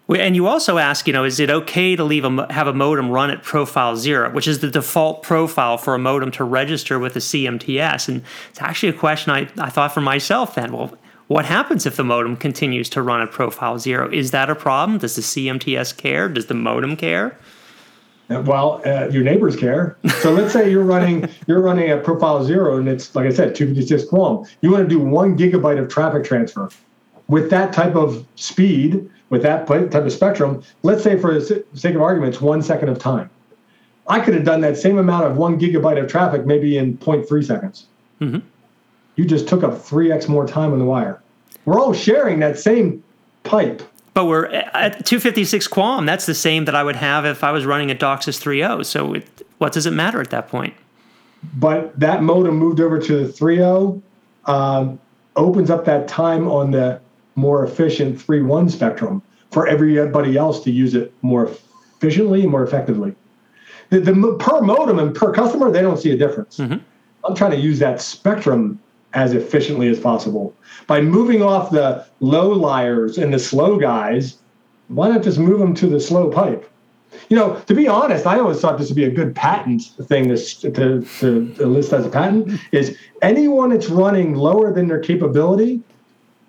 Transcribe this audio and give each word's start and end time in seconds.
And 0.08 0.34
you 0.34 0.48
also 0.48 0.78
ask, 0.78 1.08
you 1.08 1.12
know, 1.12 1.26
is 1.26 1.42
it 1.42 1.50
okay 1.50 1.98
to 1.98 2.06
leave 2.06 2.24
a 2.24 2.48
have 2.54 2.66
a 2.66 2.74
modem 2.74 3.10
run 3.10 3.32
at 3.32 3.44
profile 3.44 3.98
zero, 3.98 4.32
which 4.32 4.48
is 4.48 4.60
the 4.60 4.72
default 4.72 5.24
profile 5.24 5.78
for 5.78 5.94
a 5.94 6.00
modem 6.00 6.32
to 6.32 6.46
register 6.46 6.98
with 6.98 7.18
a 7.18 7.20
CMTS? 7.20 8.08
And 8.08 8.24
it's 8.50 8.62
actually 8.62 8.88
a 8.88 8.94
question 8.94 9.34
I, 9.34 9.50
I 9.58 9.70
thought 9.70 9.94
for 9.94 10.00
myself 10.00 10.56
then. 10.56 10.72
Well, 10.72 10.98
what 11.28 11.44
happens 11.44 11.86
if 11.86 11.98
the 11.98 12.06
modem 12.06 12.38
continues 12.38 12.88
to 12.92 13.02
run 13.02 13.22
at 13.22 13.32
profile 13.32 13.78
zero? 13.78 14.10
Is 14.10 14.32
that 14.32 14.50
a 14.50 14.56
problem? 14.56 15.00
Does 15.00 15.18
the 15.18 15.22
CMTS 15.22 15.98
care? 15.98 16.30
Does 16.30 16.46
the 16.46 16.54
modem 16.54 16.96
care? 16.96 17.38
Well, 18.30 18.82
uh, 18.86 19.08
your 19.08 19.24
neighbors 19.24 19.56
care. 19.56 19.98
So 20.22 20.32
let's 20.32 20.54
say 20.54 20.70
you're 20.70 20.84
running 20.84 21.28
you're 21.48 21.62
running 21.62 21.92
a 21.92 21.98
profile 21.98 22.44
zero, 22.44 22.78
and 22.78 22.88
it's 22.88 23.16
like 23.16 23.26
I 23.26 23.32
said, 23.32 23.56
256 23.56 24.10
QAM. 24.12 24.48
You 24.62 24.72
want 24.72 24.88
to 24.88 24.90
do 24.90 25.00
one 25.00 25.36
gigabyte 25.36 25.80
of 25.80 25.90
traffic 25.90 26.24
transfer 26.24 26.70
with 27.28 27.50
that 27.50 27.74
type 27.74 27.96
of 27.96 28.26
speed, 28.36 29.10
with 29.30 29.42
that 29.44 29.66
type 29.68 29.94
of 29.94 30.12
spectrum. 30.12 30.62
Let's 30.84 31.04
say, 31.04 31.18
for 31.18 31.34
the 31.34 31.64
sake 31.74 31.96
of 31.96 32.02
argument, 32.02 32.36
it's 32.36 32.42
one 32.42 32.62
second 32.62 32.90
of 32.90 33.00
time. 33.00 33.30
I 34.08 34.20
could 34.20 34.34
have 34.36 34.44
done 34.44 34.62
that 34.62 34.78
same 34.78 34.98
amount 34.98 35.26
of 35.26 35.38
one 35.38 35.60
gigabyte 35.60 36.02
of 36.02 36.10
traffic 36.10 36.46
maybe 36.46 36.78
in 36.78 36.98
0.3 36.98 37.46
seconds. 37.46 37.86
Mm-hmm. 38.22 38.40
You 39.16 39.26
just 39.26 39.48
took 39.48 39.64
up 39.64 39.74
3x 39.74 40.28
more 40.28 40.48
time 40.48 40.74
on 40.74 40.80
the 40.80 40.86
wire. 40.86 41.22
We're 41.66 41.80
all 41.80 41.94
sharing 41.94 42.40
that 42.40 42.58
same 42.58 43.04
pipe 43.44 43.84
but 44.14 44.26
we're 44.26 44.45
at 44.45 45.05
256 45.05 45.68
QAM. 45.68 46.05
That's 46.05 46.26
the 46.26 46.34
same 46.34 46.66
that 46.66 46.76
I 46.76 46.84
would 46.84 46.95
have 46.95 47.26
if 47.26 47.43
I 47.43 47.51
was 47.51 47.66
running 47.66 47.91
a 47.91 47.95
DOCSIS 47.95 48.41
3.0. 48.41 48.86
So 48.86 49.14
it, 49.14 49.47
what 49.57 49.74
does 49.74 49.86
it 49.86 49.91
matter 49.91 50.20
at 50.20 50.30
that 50.32 50.47
point? 50.47 50.74
But 51.55 51.97
that 51.99 52.24
modem 52.24 52.57
moved 52.57 52.80
over 52.80 52.99
to 52.99 53.26
the 53.26 53.32
3.0, 53.32 54.01
um, 54.45 54.99
opens 55.36 55.70
up 55.70 55.86
that 55.86 56.07
time 56.07 56.47
on 56.47 56.72
the 56.72 56.99
more 57.36 57.64
efficient 57.64 58.18
3.1 58.18 58.70
spectrum 58.70 59.22
for 59.51 59.68
everybody 59.68 60.38
else 60.38 60.64
to 60.64 60.72
use 60.72 60.95
it 60.95 61.14
more 61.22 61.49
efficiently 61.95 62.41
and 62.41 62.51
more 62.51 62.64
effectively. 62.64 63.16
The, 63.89 64.01
the 64.01 64.36
per 64.39 64.62
modem 64.62 64.99
and 64.99 65.16
per 65.16 65.34
customer, 65.34 65.72
they 65.72 65.82
don't 65.82 65.97
see 65.97 66.12
a 66.12 66.18
difference. 66.18 66.57
Mm-hmm. 66.57 66.78
I'm 67.26 67.36
trying 67.36 67.51
to 67.51 67.57
use 67.57 67.80
that 67.80 68.01
spectrum 68.01 68.80
as 69.14 69.34
efficiently 69.34 69.88
as 69.89 69.99
possible. 69.99 70.53
By 70.88 71.01
moving 71.01 71.41
off 71.41 71.72
the 71.72 72.05
low 72.20 72.49
liars 72.49 73.18
and 73.18 73.34
the 73.34 73.39
slow 73.39 73.78
guys, 73.78 74.38
why 74.88 75.10
not 75.10 75.24
just 75.24 75.39
move 75.39 75.60
them 75.60 75.74
to 75.76 75.88
the 75.88 75.99
slow 75.99 76.30
pipe? 76.30 76.70
You 77.30 77.38
know, 77.38 77.55
to 77.62 77.74
be 77.74 77.88
honest, 77.88 78.28
I 78.28 78.39
always 78.39 78.60
thought 78.60 78.78
this 78.78 78.89
would 78.89 78.95
be 78.95 79.05
a 79.05 79.12
good 79.12 79.36
patent 79.36 79.84
thing 80.03 80.30
to, 80.30 80.38
to, 80.38 81.01
to 81.01 81.66
list 81.66 81.91
as 81.91 82.05
a 82.05 82.10
patent 82.10 82.60
is 82.72 82.97
anyone 83.22 83.70
that's 83.70 83.89
running 83.89 84.36
lower 84.36 84.72
than 84.72 84.88
their 84.88 84.99
capability, 84.99 85.82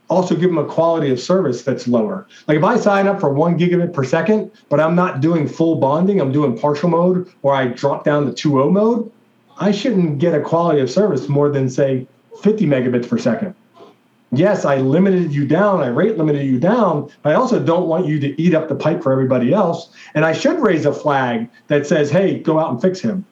also 0.09 0.35
give 0.35 0.51
them 0.51 0.59
a 0.59 0.65
quality 0.65 1.11
of 1.11 1.21
service 1.21 1.63
that's 1.63 1.87
lower. 1.87 2.27
Like 2.47 2.59
if 2.59 2.65
I 2.65 2.77
sign 2.77 3.07
up 3.07 3.21
for 3.21 3.33
one 3.33 3.59
gigabit 3.59 3.95
per 3.95 4.05
second, 4.05 4.51
but 4.69 4.81
I'm 4.81 4.95
not 4.95 5.21
doing 5.21 5.47
full 5.47 5.77
bonding, 5.77 6.21
I'm 6.21 6.33
doing 6.33 6.59
partial 6.59 6.91
mode, 6.91 7.31
or 7.43 7.55
I 7.55 7.69
drop 7.69 8.05
down 8.05 8.27
to 8.27 8.49
2.0 8.49 8.73
mode, 8.73 9.11
I 9.59 9.71
shouldn't 9.71 10.19
get 10.19 10.35
a 10.35 10.41
quality 10.41 10.81
of 10.81 10.91
service 10.91 11.29
more 11.29 11.49
than 11.49 11.71
say 11.71 12.07
50 12.43 12.67
megabits 12.67 13.09
per 13.09 13.19
second. 13.19 13.55
Yes, 14.33 14.65
I 14.65 14.77
limited 14.77 15.33
you 15.33 15.45
down, 15.45 15.81
I 15.81 15.89
rate 15.89 16.17
limited 16.17 16.47
you 16.47 16.61
down, 16.61 17.11
but 17.23 17.33
I 17.33 17.35
also 17.35 17.59
don't 17.59 17.89
want 17.89 18.07
you 18.07 18.21
to 18.21 18.41
eat 18.41 18.55
up 18.55 18.69
the 18.69 18.77
pipe 18.77 19.03
for 19.03 19.11
everybody 19.11 19.53
else. 19.53 19.91
And 20.15 20.25
I 20.25 20.33
should 20.33 20.61
raise 20.61 20.87
a 20.87 20.93
flag 20.93 21.49
that 21.67 21.87
says, 21.87 22.11
hey, 22.11 22.39
go 22.39 22.59
out 22.61 22.71
and 22.71 22.81
fix 22.81 23.01
him. 23.01 23.25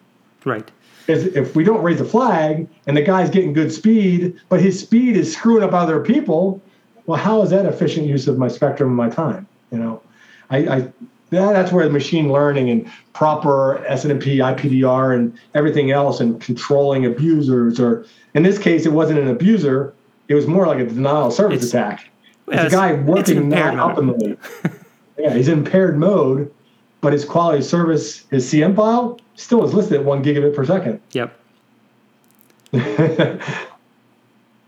Right. 0.44 0.68
Because 1.06 1.26
if 1.26 1.54
we 1.54 1.62
don't 1.62 1.82
raise 1.82 2.00
a 2.00 2.04
flag 2.04 2.68
and 2.86 2.96
the 2.96 3.02
guy's 3.02 3.30
getting 3.30 3.52
good 3.52 3.72
speed, 3.72 4.38
but 4.48 4.60
his 4.60 4.78
speed 4.78 5.16
is 5.16 5.32
screwing 5.32 5.62
up 5.62 5.72
other 5.72 6.00
people, 6.00 6.60
well, 7.06 7.18
how 7.18 7.42
is 7.42 7.50
that 7.50 7.64
efficient 7.64 8.06
use 8.06 8.26
of 8.26 8.36
my 8.36 8.48
spectrum 8.48 8.90
and 8.90 8.96
my 8.96 9.08
time? 9.08 9.46
You 9.70 9.78
know, 9.78 10.02
I, 10.50 10.58
I 10.58 10.92
that's 11.30 11.72
where 11.72 11.84
the 11.84 11.92
machine 11.92 12.32
learning 12.32 12.70
and 12.70 12.90
proper 13.12 13.84
SNMP, 13.88 14.36
IPDR, 14.36 15.14
and 15.14 15.38
everything 15.54 15.90
else, 15.90 16.20
and 16.20 16.40
controlling 16.40 17.04
abusers, 17.06 17.78
or 17.78 18.06
in 18.34 18.42
this 18.42 18.58
case, 18.58 18.86
it 18.86 18.92
wasn't 18.92 19.18
an 19.18 19.28
abuser; 19.28 19.94
it 20.28 20.34
was 20.34 20.46
more 20.46 20.66
like 20.66 20.78
a 20.78 20.86
denial 20.86 21.26
of 21.26 21.32
service 21.32 21.62
it's, 21.62 21.72
attack. 21.72 22.10
It's, 22.48 22.72
a 22.72 22.76
guy 22.76 22.94
working 22.94 23.48
not 23.48 23.74
optimally. 23.74 24.38
Yeah, 25.18 25.34
he's 25.34 25.48
in 25.48 25.64
paired 25.64 25.98
mode, 25.98 26.52
but 27.00 27.12
his 27.12 27.24
quality 27.24 27.58
of 27.58 27.64
service, 27.64 28.24
his 28.30 28.46
CM 28.46 28.76
file, 28.76 29.18
still 29.34 29.64
is 29.64 29.74
listed 29.74 29.98
at 29.98 30.04
one 30.04 30.22
gigabit 30.22 30.54
per 30.54 30.64
second. 30.64 31.00
Yep. 31.10 31.36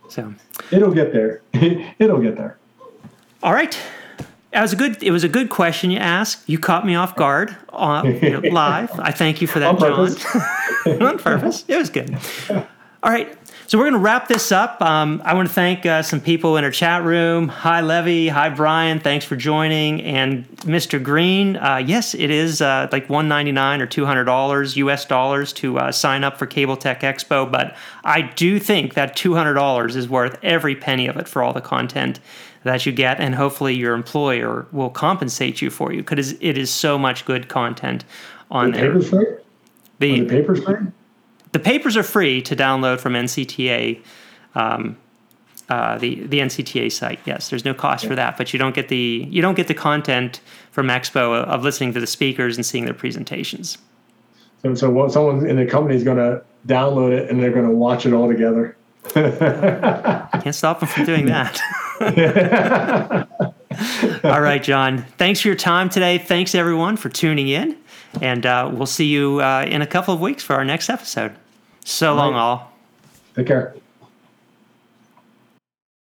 so 0.08 0.34
it'll 0.72 0.92
get 0.92 1.12
there. 1.12 1.42
it'll 2.00 2.20
get 2.20 2.36
there. 2.36 2.58
All 3.42 3.52
right. 3.52 3.78
It 4.52 4.60
was 4.60 4.72
a 4.72 4.76
good. 4.76 5.02
It 5.02 5.12
was 5.12 5.22
a 5.22 5.28
good 5.28 5.48
question 5.48 5.90
you 5.90 5.98
asked. 5.98 6.48
You 6.48 6.58
caught 6.58 6.84
me 6.84 6.96
off 6.96 7.14
guard 7.14 7.56
uh, 7.72 8.02
you 8.22 8.30
know, 8.30 8.48
live. 8.50 8.90
I 8.98 9.12
thank 9.12 9.40
you 9.40 9.46
for 9.46 9.60
that, 9.60 9.68
On 9.68 9.78
John. 9.78 11.02
On 11.02 11.18
purpose. 11.18 11.64
It 11.68 11.76
was 11.76 11.88
good. 11.88 12.16
All 12.50 13.12
right. 13.12 13.36
So 13.68 13.78
we're 13.78 13.84
going 13.84 13.94
to 13.94 14.00
wrap 14.00 14.26
this 14.26 14.50
up. 14.50 14.82
Um, 14.82 15.22
I 15.24 15.34
want 15.34 15.46
to 15.46 15.54
thank 15.54 15.86
uh, 15.86 16.02
some 16.02 16.20
people 16.20 16.56
in 16.56 16.64
our 16.64 16.72
chat 16.72 17.04
room. 17.04 17.46
Hi, 17.46 17.80
Levy. 17.80 18.26
Hi, 18.26 18.48
Brian. 18.48 18.98
Thanks 18.98 19.24
for 19.24 19.36
joining. 19.36 20.02
And 20.02 20.48
Mr. 20.62 21.00
Green. 21.00 21.56
Uh, 21.56 21.76
yes, 21.76 22.16
it 22.16 22.30
is 22.30 22.60
uh, 22.60 22.88
like 22.90 23.08
one 23.08 23.28
ninety 23.28 23.52
nine 23.52 23.80
or 23.80 23.86
two 23.86 24.04
hundred 24.04 24.24
dollars 24.24 24.76
U.S. 24.76 25.04
dollars 25.04 25.52
to 25.54 25.78
uh, 25.78 25.92
sign 25.92 26.24
up 26.24 26.36
for 26.36 26.46
Cable-Tec 26.46 27.02
Expo. 27.02 27.48
But 27.50 27.76
I 28.02 28.22
do 28.22 28.58
think 28.58 28.94
that 28.94 29.14
two 29.14 29.34
hundred 29.34 29.54
dollars 29.54 29.94
is 29.94 30.08
worth 30.08 30.36
every 30.42 30.74
penny 30.74 31.06
of 31.06 31.16
it 31.16 31.28
for 31.28 31.44
all 31.44 31.52
the 31.52 31.60
content 31.60 32.18
that 32.64 32.84
you 32.86 32.92
get, 32.92 33.20
and 33.20 33.34
hopefully 33.34 33.74
your 33.74 33.94
employer 33.94 34.66
will 34.72 34.90
compensate 34.90 35.62
you 35.62 35.70
for 35.70 35.92
you 35.92 36.02
because 36.02 36.32
it 36.32 36.58
is 36.58 36.70
so 36.70 36.98
much 36.98 37.24
good 37.24 37.48
content 37.48 38.04
on 38.50 38.72
the 38.72 38.78
there. 38.78 38.86
Papers 38.88 39.08
free? 39.08 39.26
The, 39.98 40.20
the 40.20 40.28
papers 40.28 40.64
free? 40.64 40.76
the 41.52 41.58
papers 41.58 41.96
are 41.96 42.02
free 42.02 42.42
to 42.42 42.56
download 42.56 43.00
from 43.00 43.14
NCTA, 43.14 44.02
um, 44.54 44.96
uh, 45.68 45.98
the 45.98 46.26
the 46.26 46.40
NCTA 46.40 46.90
site. 46.90 47.20
Yes, 47.24 47.48
there's 47.48 47.64
no 47.64 47.74
cost 47.74 48.06
for 48.06 48.14
that, 48.14 48.36
but 48.36 48.52
you 48.52 48.58
don't 48.58 48.74
get 48.74 48.88
the 48.88 49.26
you 49.30 49.42
don't 49.42 49.54
get 49.54 49.68
the 49.68 49.74
content 49.74 50.40
from 50.70 50.88
Expo 50.88 51.44
of 51.44 51.62
listening 51.62 51.92
to 51.94 52.00
the 52.00 52.06
speakers 52.06 52.56
and 52.56 52.66
seeing 52.66 52.84
their 52.84 52.94
presentations. 52.94 53.78
So, 54.62 54.74
so 54.74 55.08
someone 55.08 55.46
in 55.46 55.56
the 55.56 55.66
company 55.66 55.96
is 55.96 56.04
going 56.04 56.18
to 56.18 56.42
download 56.66 57.12
it 57.12 57.30
and 57.30 57.42
they're 57.42 57.52
going 57.52 57.66
to 57.66 57.74
watch 57.74 58.04
it 58.04 58.12
all 58.12 58.28
together. 58.28 58.76
Can't 59.14 60.54
stop 60.54 60.80
them 60.80 60.88
from 60.88 61.06
doing 61.06 61.26
that. 61.26 61.58
all 64.24 64.40
right, 64.40 64.62
John. 64.62 65.04
Thanks 65.18 65.40
for 65.40 65.48
your 65.48 65.56
time 65.56 65.90
today. 65.90 66.18
Thanks 66.18 66.54
everyone 66.54 66.96
for 66.96 67.10
tuning 67.10 67.48
in, 67.48 67.76
and 68.22 68.46
uh, 68.46 68.70
we'll 68.72 68.86
see 68.86 69.06
you 69.06 69.40
uh, 69.40 69.66
in 69.68 69.82
a 69.82 69.86
couple 69.86 70.14
of 70.14 70.20
weeks 70.20 70.42
for 70.42 70.54
our 70.54 70.64
next 70.64 70.88
episode. 70.88 71.32
So 71.84 72.14
long, 72.14 72.32
right. 72.32 72.40
all. 72.40 72.72
Take 73.34 73.48
care. 73.48 73.74